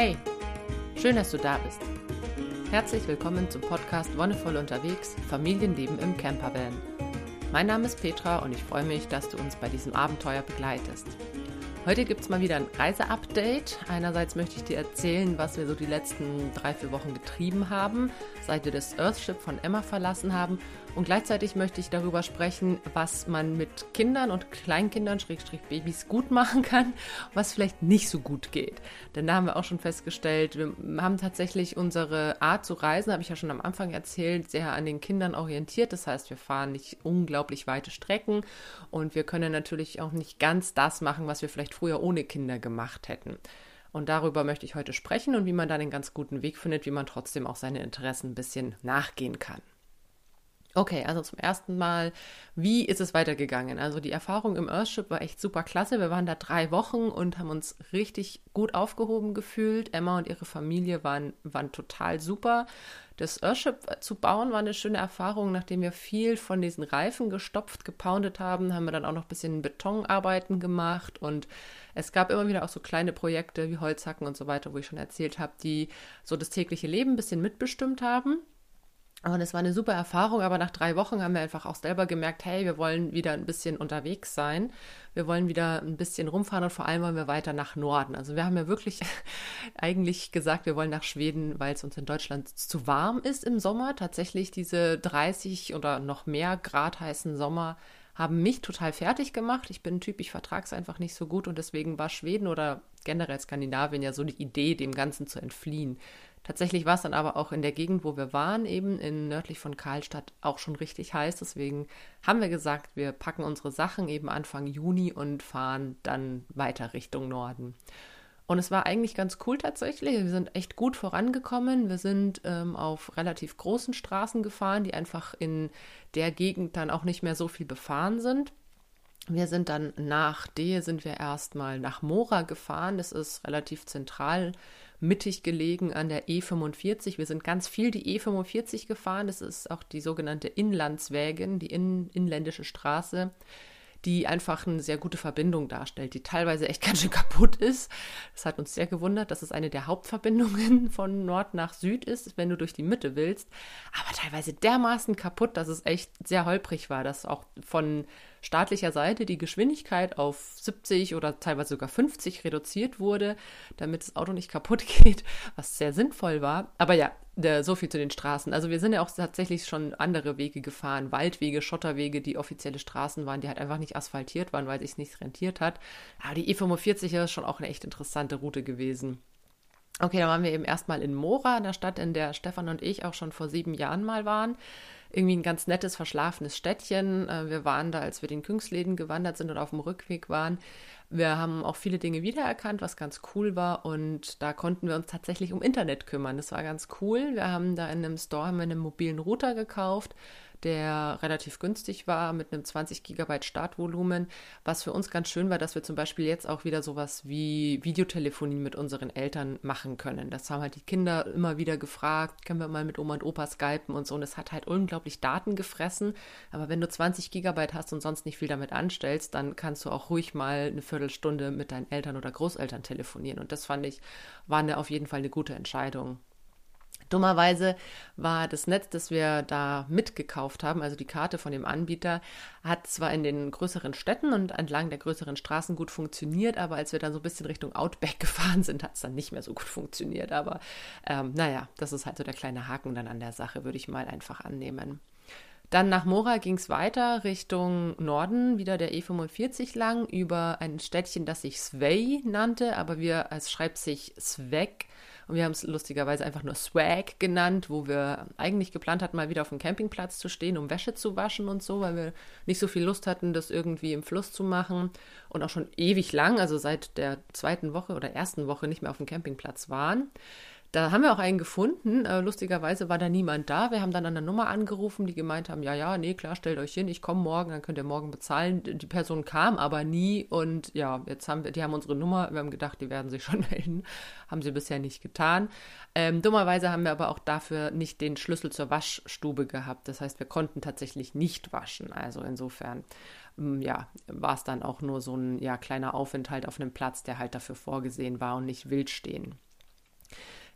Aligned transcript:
Hey, 0.00 0.16
schön, 0.94 1.16
dass 1.16 1.32
du 1.32 1.38
da 1.38 1.58
bist. 1.58 1.80
Herzlich 2.70 3.08
willkommen 3.08 3.50
zum 3.50 3.62
Podcast 3.62 4.16
Wonnevoll 4.16 4.56
unterwegs, 4.56 5.16
Familienleben 5.28 5.98
im 5.98 6.16
Campervan. 6.16 6.72
Mein 7.50 7.66
Name 7.66 7.86
ist 7.86 8.00
Petra 8.00 8.38
und 8.38 8.52
ich 8.52 8.62
freue 8.62 8.84
mich, 8.84 9.08
dass 9.08 9.28
du 9.28 9.38
uns 9.38 9.56
bei 9.56 9.68
diesem 9.68 9.96
Abenteuer 9.96 10.42
begleitest. 10.42 11.08
Heute 11.84 12.04
gibt 12.04 12.20
es 12.20 12.28
mal 12.28 12.40
wieder 12.40 12.54
ein 12.54 12.66
Reiseupdate. 12.78 13.80
Einerseits 13.88 14.36
möchte 14.36 14.54
ich 14.58 14.62
dir 14.62 14.76
erzählen, 14.76 15.36
was 15.36 15.56
wir 15.56 15.66
so 15.66 15.74
die 15.74 15.86
letzten 15.86 16.52
drei, 16.54 16.74
vier 16.74 16.92
Wochen 16.92 17.12
getrieben 17.12 17.68
haben, 17.68 18.12
seit 18.46 18.66
wir 18.66 18.72
das 18.72 18.96
Earthship 19.00 19.40
von 19.40 19.58
Emma 19.64 19.82
verlassen 19.82 20.32
haben. 20.32 20.60
Und 20.98 21.04
gleichzeitig 21.04 21.54
möchte 21.54 21.80
ich 21.80 21.90
darüber 21.90 22.24
sprechen, 22.24 22.80
was 22.92 23.28
man 23.28 23.56
mit 23.56 23.94
Kindern 23.94 24.32
und 24.32 24.50
Kleinkindern, 24.50 25.20
Schrägstrich 25.20 25.60
Babys, 25.68 26.08
gut 26.08 26.32
machen 26.32 26.62
kann, 26.62 26.92
was 27.34 27.52
vielleicht 27.52 27.84
nicht 27.84 28.10
so 28.10 28.18
gut 28.18 28.50
geht. 28.50 28.82
Denn 29.14 29.28
da 29.28 29.34
haben 29.34 29.46
wir 29.46 29.54
auch 29.54 29.62
schon 29.62 29.78
festgestellt, 29.78 30.58
wir 30.58 30.74
haben 31.00 31.16
tatsächlich 31.16 31.76
unsere 31.76 32.42
Art 32.42 32.66
zu 32.66 32.74
reisen, 32.74 33.12
habe 33.12 33.22
ich 33.22 33.28
ja 33.28 33.36
schon 33.36 33.52
am 33.52 33.60
Anfang 33.60 33.92
erzählt, 33.92 34.50
sehr 34.50 34.72
an 34.72 34.86
den 34.86 35.00
Kindern 35.00 35.36
orientiert. 35.36 35.92
Das 35.92 36.08
heißt, 36.08 36.30
wir 36.30 36.36
fahren 36.36 36.72
nicht 36.72 36.98
unglaublich 37.04 37.68
weite 37.68 37.92
Strecken 37.92 38.40
und 38.90 39.14
wir 39.14 39.22
können 39.22 39.52
natürlich 39.52 40.00
auch 40.00 40.10
nicht 40.10 40.40
ganz 40.40 40.74
das 40.74 41.00
machen, 41.00 41.28
was 41.28 41.42
wir 41.42 41.48
vielleicht 41.48 41.74
früher 41.74 42.02
ohne 42.02 42.24
Kinder 42.24 42.58
gemacht 42.58 43.06
hätten. 43.06 43.38
Und 43.92 44.08
darüber 44.08 44.42
möchte 44.42 44.66
ich 44.66 44.74
heute 44.74 44.92
sprechen 44.92 45.36
und 45.36 45.46
wie 45.46 45.52
man 45.52 45.68
dann 45.68 45.80
einen 45.80 45.92
ganz 45.92 46.12
guten 46.12 46.42
Weg 46.42 46.58
findet, 46.58 46.86
wie 46.86 46.90
man 46.90 47.06
trotzdem 47.06 47.46
auch 47.46 47.54
seine 47.54 47.84
Interessen 47.84 48.30
ein 48.30 48.34
bisschen 48.34 48.74
nachgehen 48.82 49.38
kann. 49.38 49.62
Okay, 50.74 51.04
also 51.04 51.22
zum 51.22 51.38
ersten 51.38 51.78
Mal, 51.78 52.12
wie 52.54 52.84
ist 52.84 53.00
es 53.00 53.14
weitergegangen? 53.14 53.78
Also 53.78 54.00
die 54.00 54.12
Erfahrung 54.12 54.54
im 54.56 54.68
Earthship 54.68 55.10
war 55.10 55.22
echt 55.22 55.40
super 55.40 55.62
klasse. 55.62 55.98
Wir 55.98 56.10
waren 56.10 56.26
da 56.26 56.34
drei 56.34 56.70
Wochen 56.70 57.08
und 57.08 57.38
haben 57.38 57.50
uns 57.50 57.76
richtig 57.92 58.42
gut 58.52 58.74
aufgehoben 58.74 59.32
gefühlt. 59.34 59.94
Emma 59.94 60.18
und 60.18 60.28
ihre 60.28 60.44
Familie 60.44 61.02
waren, 61.02 61.32
waren 61.42 61.72
total 61.72 62.20
super. 62.20 62.66
Das 63.16 63.42
Earthship 63.42 63.78
zu 64.00 64.14
bauen 64.14 64.52
war 64.52 64.58
eine 64.58 64.74
schöne 64.74 64.98
Erfahrung. 64.98 65.52
Nachdem 65.52 65.80
wir 65.80 65.90
viel 65.90 66.36
von 66.36 66.60
diesen 66.60 66.84
Reifen 66.84 67.30
gestopft, 67.30 67.84
gepoundet 67.84 68.38
haben, 68.38 68.74
haben 68.74 68.84
wir 68.84 68.92
dann 68.92 69.06
auch 69.06 69.12
noch 69.12 69.24
ein 69.24 69.28
bisschen 69.28 69.62
Betonarbeiten 69.62 70.60
gemacht 70.60 71.20
und 71.20 71.48
es 71.94 72.12
gab 72.12 72.30
immer 72.30 72.46
wieder 72.46 72.62
auch 72.62 72.68
so 72.68 72.78
kleine 72.78 73.12
Projekte 73.12 73.70
wie 73.70 73.78
Holzhacken 73.78 74.26
und 74.26 74.36
so 74.36 74.46
weiter, 74.46 74.72
wo 74.72 74.78
ich 74.78 74.86
schon 74.86 74.98
erzählt 74.98 75.38
habe, 75.40 75.54
die 75.62 75.88
so 76.22 76.36
das 76.36 76.50
tägliche 76.50 76.86
Leben 76.86 77.12
ein 77.12 77.16
bisschen 77.16 77.40
mitbestimmt 77.40 78.02
haben. 78.02 78.38
Und 79.24 79.40
es 79.40 79.52
war 79.52 79.58
eine 79.58 79.72
super 79.72 79.94
Erfahrung, 79.94 80.42
aber 80.42 80.58
nach 80.58 80.70
drei 80.70 80.94
Wochen 80.94 81.20
haben 81.20 81.34
wir 81.34 81.40
einfach 81.40 81.66
auch 81.66 81.74
selber 81.74 82.06
gemerkt, 82.06 82.44
hey, 82.44 82.64
wir 82.64 82.78
wollen 82.78 83.12
wieder 83.12 83.32
ein 83.32 83.46
bisschen 83.46 83.76
unterwegs 83.76 84.32
sein. 84.32 84.72
Wir 85.12 85.26
wollen 85.26 85.48
wieder 85.48 85.82
ein 85.82 85.96
bisschen 85.96 86.28
rumfahren 86.28 86.62
und 86.62 86.70
vor 86.70 86.86
allem 86.86 87.02
wollen 87.02 87.16
wir 87.16 87.26
weiter 87.26 87.52
nach 87.52 87.74
Norden. 87.74 88.14
Also 88.14 88.36
wir 88.36 88.44
haben 88.44 88.56
ja 88.56 88.68
wirklich 88.68 89.00
eigentlich 89.74 90.30
gesagt, 90.30 90.66
wir 90.66 90.76
wollen 90.76 90.90
nach 90.90 91.02
Schweden, 91.02 91.58
weil 91.58 91.74
es 91.74 91.82
uns 91.82 91.96
in 91.96 92.06
Deutschland 92.06 92.48
zu 92.48 92.86
warm 92.86 93.18
ist 93.18 93.42
im 93.42 93.58
Sommer. 93.58 93.96
Tatsächlich 93.96 94.52
diese 94.52 94.98
30 94.98 95.74
oder 95.74 95.98
noch 95.98 96.26
mehr 96.26 96.56
Grad 96.56 97.00
heißen 97.00 97.36
Sommer 97.36 97.76
haben 98.14 98.42
mich 98.42 98.60
total 98.62 98.92
fertig 98.92 99.32
gemacht. 99.32 99.70
Ich 99.70 99.82
bin 99.82 99.96
ein 99.96 100.00
Typ, 100.00 100.20
ich 100.20 100.32
vertrage 100.32 100.64
es 100.64 100.72
einfach 100.72 100.98
nicht 100.98 101.14
so 101.14 101.26
gut 101.26 101.46
und 101.46 101.56
deswegen 101.56 101.98
war 101.98 102.08
Schweden 102.08 102.48
oder 102.48 102.82
generell 103.04 103.38
Skandinavien 103.38 104.02
ja 104.02 104.12
so 104.12 104.24
die 104.24 104.42
Idee, 104.42 104.74
dem 104.74 104.92
Ganzen 104.92 105.28
zu 105.28 105.40
entfliehen. 105.40 105.98
Tatsächlich 106.48 106.86
war 106.86 106.94
es 106.94 107.02
dann 107.02 107.12
aber 107.12 107.36
auch 107.36 107.52
in 107.52 107.60
der 107.60 107.72
Gegend, 107.72 108.04
wo 108.04 108.16
wir 108.16 108.32
waren, 108.32 108.64
eben 108.64 108.98
in 108.98 109.28
nördlich 109.28 109.58
von 109.58 109.76
Karlstadt, 109.76 110.32
auch 110.40 110.56
schon 110.56 110.76
richtig 110.76 111.12
heiß. 111.12 111.36
Deswegen 111.36 111.86
haben 112.26 112.40
wir 112.40 112.48
gesagt, 112.48 112.88
wir 112.96 113.12
packen 113.12 113.44
unsere 113.44 113.70
Sachen 113.70 114.08
eben 114.08 114.30
Anfang 114.30 114.66
Juni 114.66 115.12
und 115.12 115.42
fahren 115.42 115.96
dann 116.02 116.46
weiter 116.48 116.94
Richtung 116.94 117.28
Norden. 117.28 117.74
Und 118.46 118.58
es 118.58 118.70
war 118.70 118.86
eigentlich 118.86 119.14
ganz 119.14 119.36
cool 119.46 119.58
tatsächlich. 119.58 120.14
Wir 120.14 120.30
sind 120.30 120.56
echt 120.56 120.74
gut 120.74 120.96
vorangekommen. 120.96 121.90
Wir 121.90 121.98
sind 121.98 122.40
ähm, 122.44 122.76
auf 122.76 123.14
relativ 123.18 123.58
großen 123.58 123.92
Straßen 123.92 124.42
gefahren, 124.42 124.84
die 124.84 124.94
einfach 124.94 125.34
in 125.38 125.68
der 126.14 126.30
Gegend 126.30 126.78
dann 126.78 126.88
auch 126.88 127.04
nicht 127.04 127.22
mehr 127.22 127.34
so 127.34 127.48
viel 127.48 127.66
befahren 127.66 128.20
sind. 128.20 128.54
Wir 129.28 129.48
sind 129.48 129.68
dann 129.68 129.92
nach 129.98 130.46
Dehe 130.46 130.80
sind 130.80 131.04
wir 131.04 131.20
erstmal 131.20 131.78
nach 131.78 132.00
Mora 132.00 132.40
gefahren. 132.40 132.96
Das 132.96 133.12
ist 133.12 133.46
relativ 133.46 133.84
zentral 133.84 134.52
mittig 135.00 135.42
gelegen 135.42 135.92
an 135.92 136.08
der 136.08 136.26
E45. 136.26 137.18
Wir 137.18 137.26
sind 137.26 137.44
ganz 137.44 137.68
viel 137.68 137.90
die 137.90 138.18
E45 138.18 138.86
gefahren. 138.86 139.26
Das 139.26 139.40
ist 139.40 139.70
auch 139.70 139.82
die 139.82 140.00
sogenannte 140.00 140.48
Inlandswägen, 140.48 141.58
die 141.58 141.66
in, 141.66 142.08
inländische 142.10 142.64
Straße 142.64 143.30
die 144.04 144.26
einfach 144.26 144.66
eine 144.66 144.80
sehr 144.80 144.98
gute 144.98 145.18
Verbindung 145.18 145.68
darstellt, 145.68 146.14
die 146.14 146.22
teilweise 146.22 146.68
echt 146.68 146.82
ganz 146.86 147.00
schön 147.00 147.10
kaputt 147.10 147.56
ist. 147.56 147.90
Das 148.34 148.46
hat 148.46 148.58
uns 148.58 148.74
sehr 148.74 148.86
gewundert, 148.86 149.30
dass 149.30 149.42
es 149.42 149.52
eine 149.52 149.70
der 149.70 149.86
Hauptverbindungen 149.86 150.90
von 150.90 151.24
Nord 151.24 151.54
nach 151.54 151.74
Süd 151.74 152.04
ist, 152.04 152.36
wenn 152.36 152.48
du 152.48 152.56
durch 152.56 152.72
die 152.72 152.82
Mitte 152.82 153.16
willst. 153.16 153.48
Aber 153.92 154.14
teilweise 154.14 154.52
dermaßen 154.52 155.16
kaputt, 155.16 155.56
dass 155.56 155.68
es 155.68 155.84
echt 155.84 156.10
sehr 156.26 156.44
holprig 156.44 156.90
war, 156.90 157.04
dass 157.04 157.26
auch 157.26 157.44
von 157.64 158.06
staatlicher 158.40 158.92
Seite 158.92 159.26
die 159.26 159.38
Geschwindigkeit 159.38 160.18
auf 160.18 160.54
70 160.60 161.14
oder 161.14 161.40
teilweise 161.40 161.70
sogar 161.70 161.88
50 161.88 162.44
reduziert 162.44 163.00
wurde, 163.00 163.36
damit 163.76 164.02
das 164.02 164.16
Auto 164.16 164.32
nicht 164.32 164.50
kaputt 164.50 164.84
geht, 164.86 165.24
was 165.56 165.78
sehr 165.78 165.92
sinnvoll 165.92 166.40
war. 166.40 166.72
Aber 166.78 166.94
ja, 166.94 167.10
der, 167.38 167.62
so 167.62 167.76
viel 167.76 167.88
zu 167.88 167.98
den 167.98 168.10
Straßen. 168.10 168.52
Also 168.52 168.68
wir 168.68 168.80
sind 168.80 168.92
ja 168.92 169.00
auch 169.00 169.10
tatsächlich 169.10 169.64
schon 169.66 169.94
andere 169.94 170.38
Wege 170.38 170.60
gefahren, 170.60 171.12
Waldwege, 171.12 171.62
Schotterwege, 171.62 172.20
die 172.20 172.36
offizielle 172.36 172.80
Straßen 172.80 173.26
waren, 173.26 173.40
die 173.40 173.48
halt 173.48 173.58
einfach 173.58 173.78
nicht 173.78 173.94
asphaltiert 173.94 174.52
waren, 174.52 174.66
weil 174.66 174.80
sich 174.80 174.98
nicht 174.98 175.20
rentiert 175.20 175.60
hat. 175.60 175.78
Aber 176.20 176.34
die 176.34 176.52
E45 176.52 177.24
ist 177.24 177.30
schon 177.30 177.44
auch 177.44 177.60
eine 177.60 177.68
echt 177.68 177.84
interessante 177.84 178.36
Route 178.36 178.64
gewesen. 178.64 179.22
Okay, 180.00 180.18
dann 180.18 180.28
waren 180.28 180.42
wir 180.42 180.52
eben 180.52 180.64
erstmal 180.64 181.00
in 181.00 181.14
Mora, 181.14 181.60
der 181.60 181.72
Stadt, 181.72 181.98
in 181.98 182.12
der 182.12 182.32
Stefan 182.32 182.68
und 182.68 182.82
ich 182.82 183.04
auch 183.04 183.14
schon 183.14 183.32
vor 183.32 183.48
sieben 183.48 183.74
Jahren 183.74 184.04
mal 184.04 184.24
waren. 184.24 184.56
Irgendwie 185.10 185.36
ein 185.36 185.42
ganz 185.42 185.66
nettes, 185.66 185.96
verschlafenes 185.96 186.56
Städtchen. 186.56 187.28
Äh, 187.28 187.48
wir 187.48 187.64
waren 187.64 187.92
da, 187.92 188.00
als 188.00 188.22
wir 188.22 188.28
den 188.28 188.42
Küngsläden 188.42 188.96
gewandert 188.96 189.36
sind 189.36 189.50
und 189.50 189.58
auf 189.58 189.70
dem 189.70 189.80
Rückweg 189.80 190.28
waren, 190.28 190.58
wir 191.10 191.38
haben 191.38 191.64
auch 191.64 191.76
viele 191.76 191.98
Dinge 191.98 192.22
wiedererkannt, 192.22 192.82
was 192.82 192.96
ganz 192.96 193.22
cool 193.34 193.56
war. 193.56 193.86
Und 193.86 194.42
da 194.42 194.52
konnten 194.52 194.88
wir 194.88 194.94
uns 194.94 195.06
tatsächlich 195.06 195.52
um 195.52 195.62
Internet 195.62 196.06
kümmern. 196.06 196.36
Das 196.36 196.52
war 196.52 196.62
ganz 196.62 196.88
cool. 197.00 197.34
Wir 197.34 197.48
haben 197.48 197.76
da 197.76 197.88
in 197.88 198.04
einem 198.04 198.18
Store 198.18 198.48
einen 198.48 198.78
mobilen 198.78 199.18
Router 199.18 199.54
gekauft 199.54 200.14
der 200.64 201.18
relativ 201.22 201.58
günstig 201.58 202.06
war 202.06 202.32
mit 202.32 202.52
einem 202.52 202.64
20 202.64 203.02
Gigabyte 203.02 203.44
Startvolumen. 203.44 204.28
Was 204.64 204.82
für 204.82 204.92
uns 204.92 205.10
ganz 205.10 205.28
schön 205.28 205.50
war, 205.50 205.58
dass 205.58 205.74
wir 205.74 205.82
zum 205.82 205.96
Beispiel 205.96 206.24
jetzt 206.24 206.48
auch 206.48 206.64
wieder 206.64 206.82
sowas 206.82 207.26
wie 207.26 207.80
Videotelefonie 207.82 208.56
mit 208.56 208.76
unseren 208.76 209.10
Eltern 209.10 209.58
machen 209.62 209.96
können. 209.96 210.30
Das 210.30 210.50
haben 210.50 210.62
halt 210.62 210.76
die 210.76 210.80
Kinder 210.80 211.26
immer 211.26 211.56
wieder 211.56 211.76
gefragt, 211.76 212.44
können 212.44 212.60
wir 212.60 212.68
mal 212.68 212.84
mit 212.84 212.98
Oma 212.98 213.14
und 213.14 213.24
Opa 213.24 213.46
skypen 213.46 213.94
und 213.94 214.06
so. 214.06 214.14
Und 214.14 214.22
es 214.22 214.36
hat 214.36 214.52
halt 214.52 214.66
unglaublich 214.66 215.20
Daten 215.20 215.56
gefressen. 215.56 216.14
Aber 216.50 216.68
wenn 216.68 216.80
du 216.80 216.88
20 216.88 217.30
Gigabyte 217.30 217.74
hast 217.74 217.92
und 217.92 218.00
sonst 218.00 218.26
nicht 218.26 218.38
viel 218.38 218.48
damit 218.48 218.72
anstellst, 218.72 219.34
dann 219.34 219.56
kannst 219.56 219.84
du 219.84 219.90
auch 219.90 220.10
ruhig 220.10 220.34
mal 220.34 220.68
eine 220.68 220.82
Viertelstunde 220.82 221.50
mit 221.50 221.72
deinen 221.72 221.90
Eltern 221.90 222.16
oder 222.16 222.30
Großeltern 222.30 222.82
telefonieren. 222.82 223.38
Und 223.38 223.52
das 223.52 223.66
fand 223.66 223.86
ich, 223.86 224.00
war 224.46 224.58
eine, 224.58 224.78
auf 224.78 224.90
jeden 224.90 225.06
Fall 225.06 225.20
eine 225.20 225.30
gute 225.30 225.54
Entscheidung. 225.54 226.18
Dummerweise 227.08 227.76
war 228.16 228.48
das 228.48 228.66
Netz, 228.66 228.88
das 228.90 229.10
wir 229.10 229.42
da 229.42 229.86
mitgekauft 229.88 230.62
haben, 230.62 230.82
also 230.82 230.96
die 230.96 231.06
Karte 231.06 231.38
von 231.38 231.52
dem 231.52 231.64
Anbieter, 231.64 232.20
hat 232.62 232.86
zwar 232.86 233.12
in 233.12 233.22
den 233.22 233.50
größeren 233.50 233.94
Städten 233.94 234.32
und 234.32 234.50
entlang 234.52 234.90
der 234.90 234.98
größeren 234.98 235.36
Straßen 235.36 235.76
gut 235.76 235.90
funktioniert, 235.90 236.58
aber 236.58 236.76
als 236.76 236.92
wir 236.92 236.98
dann 236.98 237.12
so 237.12 237.18
ein 237.20 237.22
bisschen 237.22 237.46
Richtung 237.46 237.74
Outback 237.74 238.18
gefahren 238.20 238.62
sind, 238.62 238.82
hat 238.82 238.94
es 238.94 239.00
dann 239.00 239.14
nicht 239.14 239.32
mehr 239.32 239.42
so 239.42 239.54
gut 239.54 239.68
funktioniert. 239.68 240.32
Aber 240.32 240.60
ähm, 241.06 241.32
naja, 241.34 241.68
das 241.76 241.92
ist 241.92 242.06
halt 242.06 242.16
so 242.16 242.24
der 242.24 242.34
kleine 242.34 242.68
Haken 242.68 242.94
dann 242.94 243.08
an 243.08 243.20
der 243.20 243.32
Sache, 243.32 243.64
würde 243.64 243.78
ich 243.78 243.88
mal 243.88 244.06
einfach 244.06 244.40
annehmen. 244.40 245.00
Dann 245.70 245.90
nach 245.90 246.06
Mora 246.06 246.38
ging 246.38 246.54
es 246.54 246.70
weiter 246.70 247.24
Richtung 247.24 247.94
Norden, 248.02 248.56
wieder 248.56 248.78
der 248.78 248.92
E45 248.92 249.76
lang, 249.76 250.06
über 250.06 250.58
ein 250.60 250.78
Städtchen, 250.78 251.26
das 251.26 251.42
sich 251.42 251.60
Svej 251.60 252.22
nannte, 252.24 252.76
aber 252.76 252.98
wir, 252.98 253.26
es 253.30 253.50
schreibt 253.50 253.76
sich 253.76 254.14
Sveg 254.18 254.86
und 255.28 255.34
wir 255.34 255.44
haben 255.44 255.52
es 255.52 255.62
lustigerweise 255.62 256.24
einfach 256.24 256.42
nur 256.42 256.54
Swag 256.54 257.20
genannt, 257.20 257.68
wo 257.68 257.86
wir 257.86 258.26
eigentlich 258.38 258.72
geplant 258.72 259.02
hatten, 259.02 259.16
mal 259.16 259.28
wieder 259.28 259.42
auf 259.42 259.50
dem 259.50 259.58
Campingplatz 259.58 260.18
zu 260.18 260.30
stehen, 260.30 260.56
um 260.56 260.70
Wäsche 260.70 260.94
zu 260.94 261.16
waschen 261.16 261.48
und 261.48 261.62
so, 261.62 261.80
weil 261.80 261.96
wir 261.96 262.12
nicht 262.46 262.58
so 262.58 262.66
viel 262.66 262.82
Lust 262.82 263.06
hatten, 263.06 263.34
das 263.34 263.50
irgendwie 263.50 263.92
im 263.92 264.02
Fluss 264.02 264.32
zu 264.32 264.42
machen 264.42 264.90
und 265.28 265.42
auch 265.42 265.50
schon 265.50 265.68
ewig 265.76 266.12
lang, 266.12 266.40
also 266.40 266.56
seit 266.56 266.96
der 266.96 267.18
zweiten 267.34 267.74
Woche 267.74 267.94
oder 267.94 268.14
ersten 268.14 268.46
Woche 268.46 268.68
nicht 268.68 268.80
mehr 268.80 268.90
auf 268.90 268.96
dem 268.96 269.06
Campingplatz 269.06 269.68
waren. 269.68 270.10
Da 270.70 270.90
haben 270.90 271.00
wir 271.00 271.12
auch 271.14 271.18
einen 271.18 271.38
gefunden. 271.38 272.04
Äh, 272.04 272.20
lustigerweise 272.20 272.90
war 272.90 272.98
da 272.98 273.08
niemand 273.08 273.48
da. 273.48 273.70
Wir 273.70 273.80
haben 273.80 273.90
dann 273.90 274.04
an 274.04 274.14
der 274.14 274.22
Nummer 274.22 274.48
angerufen, 274.48 275.06
die 275.06 275.14
gemeint 275.14 275.48
haben, 275.48 275.62
ja, 275.62 275.72
ja, 275.72 275.96
nee, 275.96 276.12
klar, 276.12 276.36
stellt 276.36 276.58
euch 276.58 276.74
hin, 276.74 276.88
ich 276.88 277.00
komme 277.00 277.22
morgen, 277.22 277.50
dann 277.50 277.62
könnt 277.62 277.78
ihr 277.78 277.84
morgen 277.84 278.10
bezahlen. 278.10 278.62
Die 278.62 278.86
Person 278.86 279.24
kam 279.24 279.56
aber 279.56 279.82
nie 279.84 280.26
und 280.28 280.70
ja, 280.74 281.02
jetzt 281.06 281.26
haben 281.26 281.44
wir, 281.44 281.52
die 281.52 281.62
haben 281.62 281.72
unsere 281.72 281.94
Nummer, 281.94 282.30
wir 282.30 282.40
haben 282.40 282.50
gedacht, 282.50 282.82
die 282.82 282.90
werden 282.90 283.10
sich 283.10 283.24
schon 283.24 283.46
melden. 283.50 283.84
Haben 284.28 284.42
sie 284.42 284.52
bisher 284.52 284.78
nicht 284.78 285.00
getan. 285.00 285.48
Ähm, 285.94 286.20
dummerweise 286.20 286.70
haben 286.70 286.82
wir 286.82 286.92
aber 286.92 287.08
auch 287.08 287.18
dafür 287.18 287.70
nicht 287.70 288.02
den 288.02 288.18
Schlüssel 288.18 288.52
zur 288.52 288.68
Waschstube 288.68 289.46
gehabt. 289.46 289.88
Das 289.88 290.02
heißt, 290.02 290.18
wir 290.18 290.26
konnten 290.26 290.60
tatsächlich 290.60 291.14
nicht 291.14 291.50
waschen. 291.50 291.94
Also 291.94 292.20
insofern 292.20 292.84
mm, 293.36 293.62
ja, 293.62 293.88
war 294.06 294.34
es 294.34 294.44
dann 294.44 294.62
auch 294.62 294.82
nur 294.82 295.00
so 295.00 295.16
ein 295.16 295.38
ja, 295.38 295.56
kleiner 295.56 295.94
Aufenthalt 295.94 296.46
auf 296.46 296.60
einem 296.60 296.72
Platz, 296.72 297.04
der 297.04 297.18
halt 297.18 297.34
dafür 297.34 297.54
vorgesehen 297.54 298.20
war 298.20 298.36
und 298.36 298.44
nicht 298.44 298.68
wild 298.68 298.90
stehen. 298.90 299.36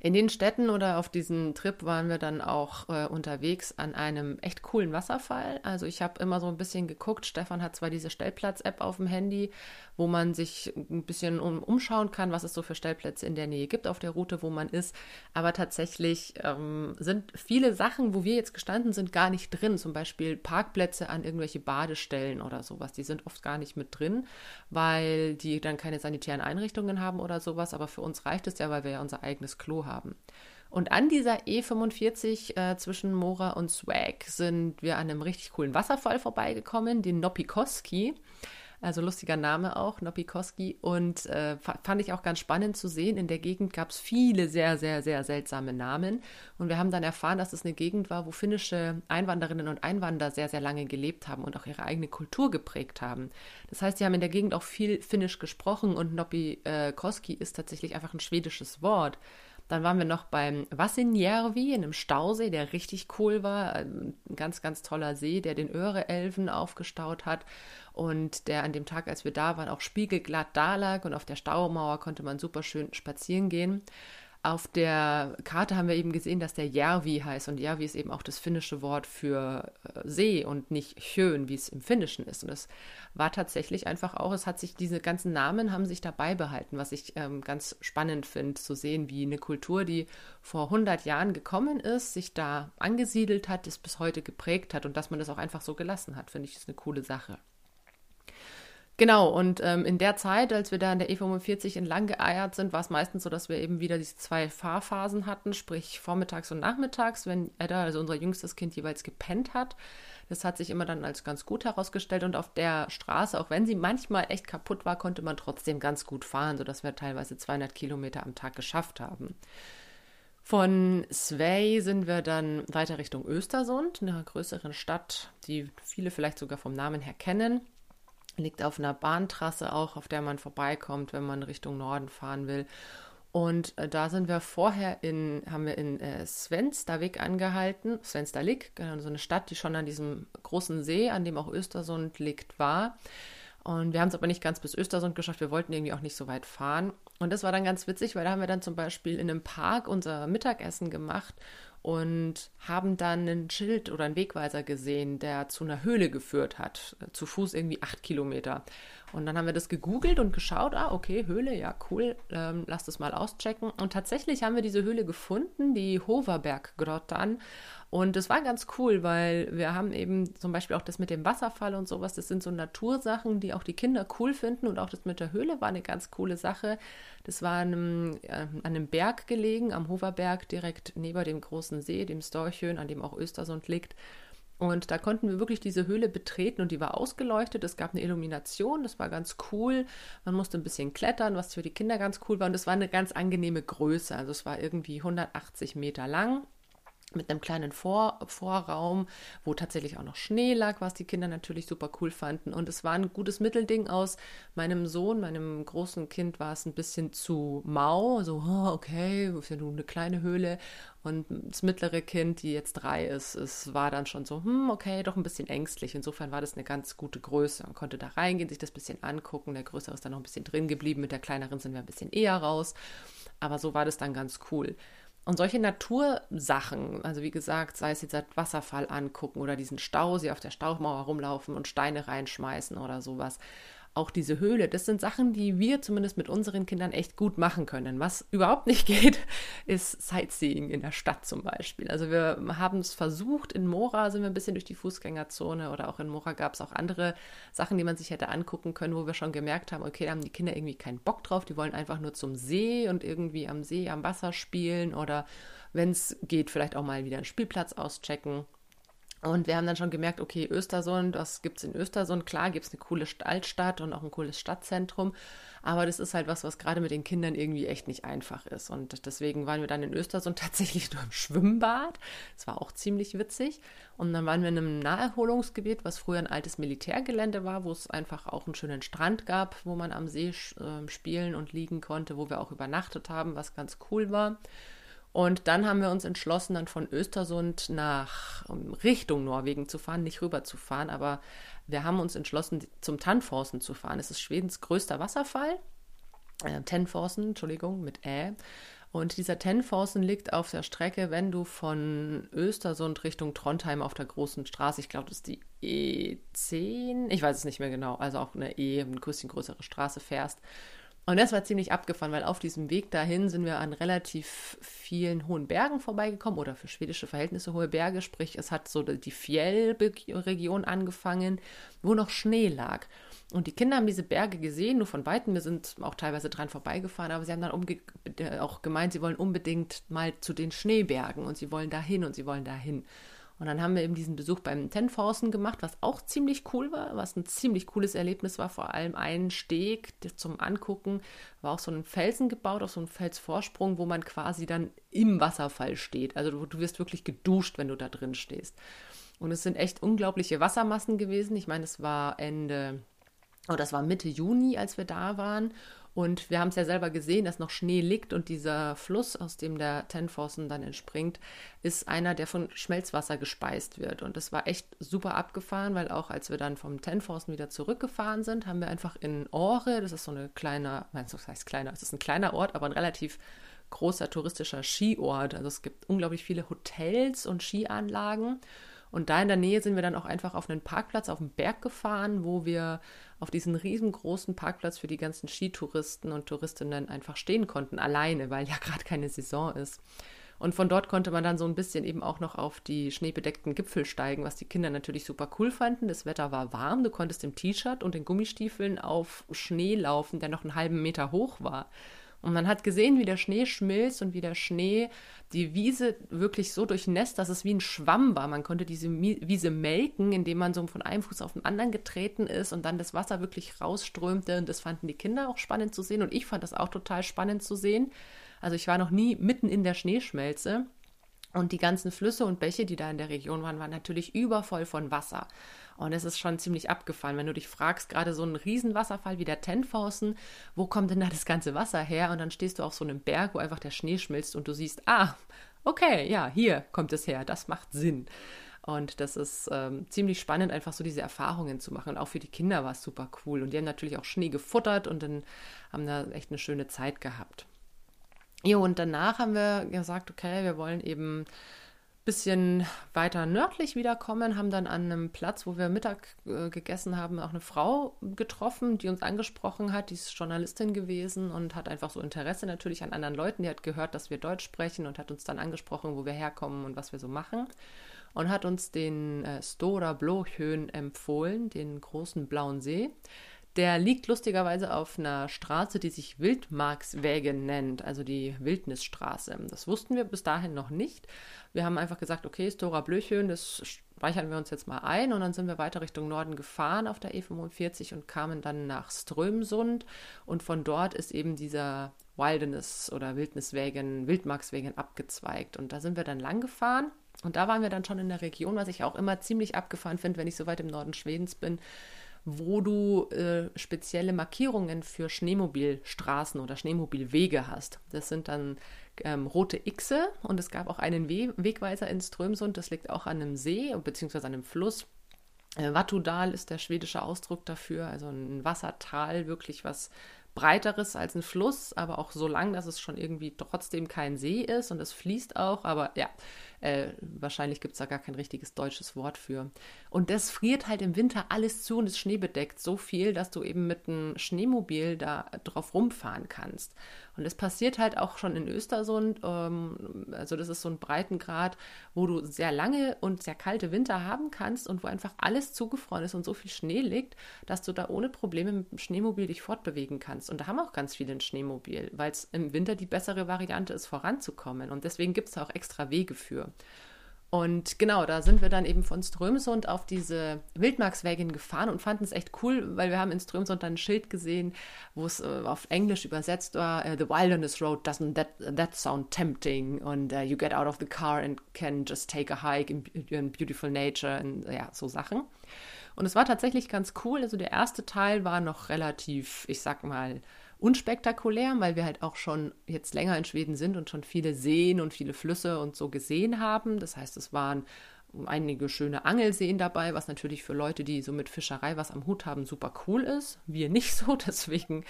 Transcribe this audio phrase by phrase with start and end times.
[0.04, 4.36] In den Städten oder auf diesem Trip waren wir dann auch äh, unterwegs an einem
[4.40, 5.60] echt coolen Wasserfall.
[5.62, 7.24] Also ich habe immer so ein bisschen geguckt.
[7.24, 9.52] Stefan hat zwar diese Stellplatz-App auf dem Handy,
[9.96, 13.46] wo man sich ein bisschen um, umschauen kann, was es so für Stellplätze in der
[13.46, 14.92] Nähe gibt auf der Route, wo man ist.
[15.34, 19.78] Aber tatsächlich ähm, sind viele Sachen, wo wir jetzt gestanden sind, gar nicht drin.
[19.78, 22.90] Zum Beispiel Parkplätze an irgendwelche Badestellen oder sowas.
[22.90, 24.26] Die sind oft gar nicht mit drin,
[24.68, 27.72] weil die dann keine sanitären Einrichtungen haben oder sowas.
[27.72, 30.16] Aber für uns reicht es ja, weil wir ja unser eigenes Klo haben haben.
[30.72, 35.74] Und an dieser E45 äh, zwischen Mora und Swag sind wir an einem richtig coolen
[35.74, 38.14] Wasserfall vorbeigekommen, den Nopikoski.
[38.82, 40.78] Also lustiger Name auch, Nopikoski.
[40.80, 43.16] Und äh, fand ich auch ganz spannend zu sehen.
[43.16, 46.20] In der Gegend gab es viele sehr, sehr, sehr seltsame Namen.
[46.58, 50.32] Und wir haben dann erfahren, dass es eine Gegend war, wo finnische Einwanderinnen und Einwanderer
[50.32, 53.30] sehr, sehr lange gelebt haben und auch ihre eigene Kultur geprägt haben.
[53.68, 57.94] Das heißt, sie haben in der Gegend auch viel Finnisch gesprochen und Nopikoski ist tatsächlich
[57.94, 59.16] einfach ein schwedisches Wort.
[59.72, 63.72] Dann waren wir noch beim Vassinjärvi in einem Stausee, der richtig cool war.
[63.74, 67.46] Ein ganz, ganz toller See, der den Öre-Elven aufgestaut hat
[67.94, 71.24] und der an dem Tag, als wir da waren, auch spiegelglatt da lag und auf
[71.24, 73.80] der Staumauer konnte man super schön spazieren gehen.
[74.44, 78.10] Auf der Karte haben wir eben gesehen, dass der Järvi heißt und Järvi ist eben
[78.10, 82.42] auch das finnische Wort für äh, See und nicht schön, wie es im Finnischen ist.
[82.42, 82.66] Und es
[83.14, 86.90] war tatsächlich einfach auch, es hat sich, diese ganzen Namen haben sich dabei behalten, was
[86.90, 90.08] ich ähm, ganz spannend finde, zu sehen, wie eine Kultur, die
[90.40, 94.96] vor 100 Jahren gekommen ist, sich da angesiedelt hat, es bis heute geprägt hat und
[94.96, 97.38] dass man das auch einfach so gelassen hat, finde ich, ist eine coole Sache.
[98.98, 102.74] Genau, und ähm, in der Zeit, als wir da in der E45 entlang geeiert sind,
[102.74, 106.60] war es meistens so, dass wir eben wieder diese zwei Fahrphasen hatten, sprich vormittags und
[106.60, 109.76] nachmittags, wenn Edda, also unser jüngstes Kind, jeweils gepennt hat.
[110.28, 113.66] Das hat sich immer dann als ganz gut herausgestellt und auf der Straße, auch wenn
[113.66, 117.74] sie manchmal echt kaputt war, konnte man trotzdem ganz gut fahren, sodass wir teilweise 200
[117.74, 119.34] Kilometer am Tag geschafft haben.
[120.44, 126.58] Von Svej sind wir dann weiter Richtung Östersund, einer größeren Stadt, die viele vielleicht sogar
[126.58, 127.62] vom Namen her kennen
[128.36, 132.66] liegt auf einer Bahntrasse auch, auf der man vorbeikommt, wenn man Richtung Norden fahren will.
[133.32, 138.98] Und äh, da sind wir vorher in, haben wir in äh, Svenstavik angehalten, Svenstavik, genau,
[139.00, 142.98] so eine Stadt, die schon an diesem großen See, an dem auch Östersund liegt, war.
[143.64, 145.40] Und wir haben es aber nicht ganz bis Östersund geschafft.
[145.40, 146.92] Wir wollten irgendwie auch nicht so weit fahren.
[147.20, 149.42] Und das war dann ganz witzig, weil da haben wir dann zum Beispiel in einem
[149.42, 151.34] Park unser Mittagessen gemacht
[151.82, 156.96] und haben dann ein Schild oder einen Wegweiser gesehen, der zu einer Höhle geführt hat,
[157.12, 158.64] zu Fuß irgendwie acht Kilometer.
[159.12, 162.84] Und dann haben wir das gegoogelt und geschaut, ah, okay, Höhle, ja, cool, ähm, lass
[162.84, 163.70] das mal auschecken.
[163.70, 167.40] Und tatsächlich haben wir diese Höhle gefunden, die Hoverberg-Grottan.
[167.92, 171.26] Und das war ganz cool, weil wir haben eben zum Beispiel auch das mit dem
[171.26, 174.66] Wasserfall und sowas, das sind so Natursachen, die auch die Kinder cool finden.
[174.66, 176.78] Und auch das mit der Höhle war eine ganz coole Sache.
[177.24, 181.82] Das war an einem, äh, an einem Berg gelegen, am Hoverberg, direkt neben dem großen
[181.82, 183.94] See, dem Storchön, an dem auch Östersund liegt.
[184.56, 187.62] Und da konnten wir wirklich diese Höhle betreten und die war ausgeleuchtet.
[187.62, 189.84] Es gab eine Illumination, das war ganz cool.
[190.24, 192.46] Man musste ein bisschen klettern, was für die Kinder ganz cool war.
[192.46, 194.16] Und es war eine ganz angenehme Größe.
[194.16, 196.46] Also es war irgendwie 180 Meter lang
[197.16, 199.06] mit einem kleinen Vor Vorraum,
[199.44, 202.52] wo tatsächlich auch noch Schnee lag, was die Kinder natürlich super cool fanden.
[202.52, 204.16] Und es war ein gutes Mittelding aus
[204.54, 209.50] meinem Sohn, meinem großen Kind war es ein bisschen zu mau, so, oh, okay, ist
[209.50, 210.58] ja nur eine kleine Höhle.
[211.02, 215.02] Und das mittlere Kind, die jetzt drei ist, es war dann schon so, hm, okay,
[215.02, 215.96] doch ein bisschen ängstlich.
[215.96, 217.64] Insofern war das eine ganz gute Größe.
[217.64, 219.54] Man konnte da reingehen, sich das bisschen angucken.
[219.54, 221.00] Der Größere ist dann noch ein bisschen drin geblieben.
[221.00, 222.74] Mit der kleineren sind wir ein bisschen eher raus.
[223.40, 224.76] Aber so war das dann ganz cool.
[225.24, 230.32] Und solche Natursachen, also wie gesagt, sei es jetzt ein Wasserfall angucken oder diesen Stausee
[230.32, 233.38] auf der Staumauer rumlaufen und Steine reinschmeißen oder sowas,
[233.94, 237.66] auch diese Höhle, das sind Sachen, die wir zumindest mit unseren Kindern echt gut machen
[237.66, 238.00] können.
[238.00, 239.18] Was überhaupt nicht geht,
[239.66, 241.88] ist Sightseeing in der Stadt zum Beispiel.
[241.88, 245.88] Also wir haben es versucht, in Mora sind wir ein bisschen durch die Fußgängerzone oder
[245.88, 247.14] auch in Mora gab es auch andere
[247.52, 250.22] Sachen, die man sich hätte angucken können, wo wir schon gemerkt haben, okay, da haben
[250.22, 253.62] die Kinder irgendwie keinen Bock drauf, die wollen einfach nur zum See und irgendwie am
[253.62, 255.26] See, am Wasser spielen oder
[255.74, 258.46] wenn es geht, vielleicht auch mal wieder einen Spielplatz auschecken.
[259.22, 262.26] Und wir haben dann schon gemerkt, okay, Östersund, was gibt es in Östersund?
[262.26, 265.14] Klar, gibt es eine coole Altstadt und auch ein cooles Stadtzentrum.
[265.62, 268.68] Aber das ist halt was, was gerade mit den Kindern irgendwie echt nicht einfach ist.
[268.68, 272.00] Und deswegen waren wir dann in Östersund tatsächlich nur im Schwimmbad.
[272.36, 273.60] Das war auch ziemlich witzig.
[273.96, 277.88] Und dann waren wir in einem Naherholungsgebiet, was früher ein altes Militärgelände war, wo es
[277.88, 282.16] einfach auch einen schönen Strand gab, wo man am See äh, spielen und liegen konnte,
[282.16, 284.38] wo wir auch übernachtet haben, was ganz cool war.
[285.12, 288.44] Und dann haben wir uns entschlossen, dann von Östersund nach
[288.82, 291.20] Richtung Norwegen zu fahren, nicht rüber zu fahren, aber
[291.66, 293.98] wir haben uns entschlossen, zum Tannforsen zu fahren.
[293.98, 295.58] Es ist Schwedens größter Wasserfall.
[296.44, 298.32] Äh, Tenforsen, Entschuldigung, mit Ä.
[298.90, 304.04] Und dieser Tenforsen liegt auf der Strecke, wenn du von Östersund Richtung Trondheim auf der
[304.04, 308.18] großen Straße, ich glaube, das ist die E10, ich weiß es nicht mehr genau, also
[308.18, 310.40] auch eine E, ein bisschen größere Straße fährst.
[311.04, 315.26] Und das war ziemlich abgefahren, weil auf diesem Weg dahin sind wir an relativ vielen
[315.26, 320.64] hohen Bergen vorbeigekommen oder für schwedische Verhältnisse hohe Berge, sprich es hat so die Fjellregion
[320.64, 321.40] angefangen,
[321.82, 322.86] wo noch Schnee lag.
[323.32, 325.34] Und die Kinder haben diese Berge gesehen, nur von Weitem.
[325.34, 327.66] Wir sind auch teilweise dran vorbeigefahren, aber sie haben dann
[328.18, 332.14] äh, auch gemeint, sie wollen unbedingt mal zu den Schneebergen und sie wollen dahin und
[332.14, 332.84] sie wollen dahin.
[333.38, 336.96] Und dann haben wir eben diesen Besuch beim Tenforsen gemacht, was auch ziemlich cool war,
[336.96, 338.48] was ein ziemlich cooles Erlebnis war.
[338.48, 341.00] Vor allem ein Steg zum Angucken
[341.40, 345.20] war auch so ein Felsen gebaut, auf so einem Felsvorsprung, wo man quasi dann im
[345.20, 346.16] Wasserfall steht.
[346.16, 348.56] Also du wirst wirklich geduscht, wenn du da drin stehst.
[349.18, 351.36] Und es sind echt unglaubliche Wassermassen gewesen.
[351.36, 352.82] Ich meine, es war Ende
[353.48, 355.52] Oh, das war Mitte Juni, als wir da waren.
[355.94, 359.36] Und wir haben es ja selber gesehen, dass noch Schnee liegt und dieser Fluss, aus
[359.36, 361.20] dem der Tenfossen dann entspringt,
[361.62, 364.02] ist einer, der von Schmelzwasser gespeist wird.
[364.02, 368.24] Und das war echt super abgefahren, weil auch als wir dann vom Tenfossen wieder zurückgefahren
[368.24, 371.44] sind, haben wir einfach in Ore, das ist so eine kleine, meinst du, das heißt
[371.44, 373.18] kleiner, es ist ein kleiner Ort, aber ein relativ
[373.68, 375.34] großer touristischer Skiort.
[375.34, 378.40] Also es gibt unglaublich viele Hotels und Skianlagen.
[378.92, 381.30] Und da in der Nähe sind wir dann auch einfach auf einen Parkplatz auf dem
[381.30, 382.80] Berg gefahren, wo wir
[383.22, 388.48] auf diesen riesengroßen Parkplatz für die ganzen Skitouristen und Touristinnen einfach stehen konnten, alleine, weil
[388.48, 389.80] ja gerade keine Saison ist.
[390.40, 393.54] Und von dort konnte man dann so ein bisschen eben auch noch auf die schneebedeckten
[393.54, 395.86] Gipfel steigen, was die Kinder natürlich super cool fanden.
[395.86, 400.28] Das Wetter war warm, du konntest im T-Shirt und in Gummistiefeln auf Schnee laufen, der
[400.28, 401.70] noch einen halben Meter hoch war.
[402.22, 404.88] Und man hat gesehen, wie der Schnee schmilzt und wie der Schnee
[405.32, 408.28] die Wiese wirklich so durchnässt, dass es wie ein Schwamm war.
[408.28, 412.28] Man konnte diese Wiese melken, indem man so von einem Fuß auf den anderen getreten
[412.28, 414.38] ist und dann das Wasser wirklich rausströmte.
[414.38, 417.02] Und das fanden die Kinder auch spannend zu sehen und ich fand das auch total
[417.02, 417.90] spannend zu sehen.
[418.40, 420.66] Also ich war noch nie mitten in der Schneeschmelze.
[421.34, 424.66] Und die ganzen Flüsse und Bäche, die da in der Region waren, waren natürlich übervoll
[424.66, 425.26] von Wasser.
[425.76, 429.24] Und es ist schon ziemlich abgefahren, wenn du dich fragst, gerade so ein Riesenwasserfall wie
[429.24, 430.16] der Tenfausen,
[430.54, 432.10] wo kommt denn da das ganze Wasser her?
[432.10, 434.52] Und dann stehst du auf so einem Berg, wo einfach der Schnee schmilzt und du
[434.52, 435.14] siehst, ah,
[435.64, 438.06] okay, ja, hier kommt es her, das macht Sinn.
[438.64, 441.90] Und das ist ähm, ziemlich spannend, einfach so diese Erfahrungen zu machen.
[441.90, 443.42] Und auch für die Kinder war es super cool.
[443.42, 445.24] Und die haben natürlich auch Schnee gefuttert und dann
[445.72, 447.46] haben da echt eine schöne Zeit gehabt.
[448.44, 451.26] Jo, und danach haben wir gesagt, okay, wir wollen eben
[452.04, 457.20] bisschen weiter nördlich wiederkommen, haben dann an einem Platz, wo wir Mittag äh, gegessen haben,
[457.20, 459.90] auch eine Frau getroffen, die uns angesprochen hat.
[459.90, 463.44] Die ist Journalistin gewesen und hat einfach so Interesse natürlich an anderen Leuten.
[463.44, 466.64] Die hat gehört, dass wir Deutsch sprechen und hat uns dann angesprochen, wo wir herkommen
[466.64, 467.46] und was wir so machen.
[468.14, 472.90] Und hat uns den äh, Stora Blåhön empfohlen, den großen blauen See.
[473.56, 479.38] Der liegt lustigerweise auf einer Straße, die sich Wildmarkswägen nennt, also die Wildnisstraße.
[479.50, 481.06] Das wussten wir bis dahin noch nicht.
[481.52, 485.12] Wir haben einfach gesagt, okay, Stora Blöchön, das speichern wir uns jetzt mal ein.
[485.12, 488.90] Und dann sind wir weiter Richtung Norden gefahren auf der E45 und kamen dann nach
[488.90, 489.84] Strömsund.
[490.24, 495.58] Und von dort ist eben dieser Wilderness oder Wildniswägen, Wildmarkswägen abgezweigt.
[495.58, 496.90] Und da sind wir dann lang gefahren.
[497.22, 499.98] Und da waren wir dann schon in der Region, was ich auch immer ziemlich abgefahren
[499.98, 501.58] finde, wenn ich so weit im Norden Schwedens bin
[502.24, 507.80] wo du äh, spezielle Markierungen für Schneemobilstraßen oder Schneemobilwege hast.
[507.90, 508.58] Das sind dann
[509.02, 513.06] ähm, rote Xe und es gab auch einen We Wegweiser in Strömsund, das liegt auch
[513.06, 514.18] an einem See bzw.
[514.18, 514.86] an einem Fluss.
[515.56, 519.90] Äh, Wattudal ist der schwedische Ausdruck dafür, also ein Wassertal, wirklich was
[520.34, 524.40] breiteres als ein Fluss, aber auch so lang, dass es schon irgendwie trotzdem kein See
[524.40, 526.08] ist und es fließt auch, aber ja,
[526.62, 529.50] äh, wahrscheinlich gibt es da gar kein richtiges deutsches Wort für.
[529.90, 533.42] Und das friert halt im Winter alles zu und ist schneebedeckt so viel, dass du
[533.42, 536.74] eben mit einem Schneemobil da drauf rumfahren kannst.
[537.16, 541.58] Und es passiert halt auch schon in Östersund, ähm, also das ist so ein Breitengrad,
[541.94, 546.04] wo du sehr lange und sehr kalte Winter haben kannst und wo einfach alles zugefroren
[546.04, 549.42] ist und so viel Schnee liegt, dass du da ohne Probleme mit dem Schneemobil dich
[549.42, 550.30] fortbewegen kannst.
[550.30, 553.74] Und da haben auch ganz viele ein Schneemobil, weil es im Winter die bessere Variante
[553.74, 554.70] ist, voranzukommen.
[554.70, 556.51] Und deswegen gibt es da auch extra Wege für.
[557.34, 562.04] Und genau, da sind wir dann eben von Strömsund auf diese Wildmarkswägen gefahren und fanden
[562.04, 564.52] es echt cool, weil wir haben in Strömsund dann ein Schild gesehen,
[564.94, 569.10] wo es uh, auf Englisch übersetzt war, uh, The Wilderness Road doesn't that, that sound
[569.10, 572.70] tempting und uh, you get out of the car and can just take a hike
[572.70, 575.22] in, in beautiful nature und ja, so Sachen.
[575.96, 577.22] Und es war tatsächlich ganz cool.
[577.22, 580.20] Also der erste Teil war noch relativ, ich sag mal,
[580.62, 584.80] unspektakulär, weil wir halt auch schon jetzt länger in Schweden sind und schon viele Seen
[584.80, 586.78] und viele Flüsse und so gesehen haben.
[586.78, 587.66] Das heißt, es waren
[588.26, 592.26] einige schöne Angelseen dabei, was natürlich für Leute, die so mit Fischerei was am Hut
[592.26, 593.40] haben, super cool ist.
[593.46, 594.84] Wir nicht so, deswegen,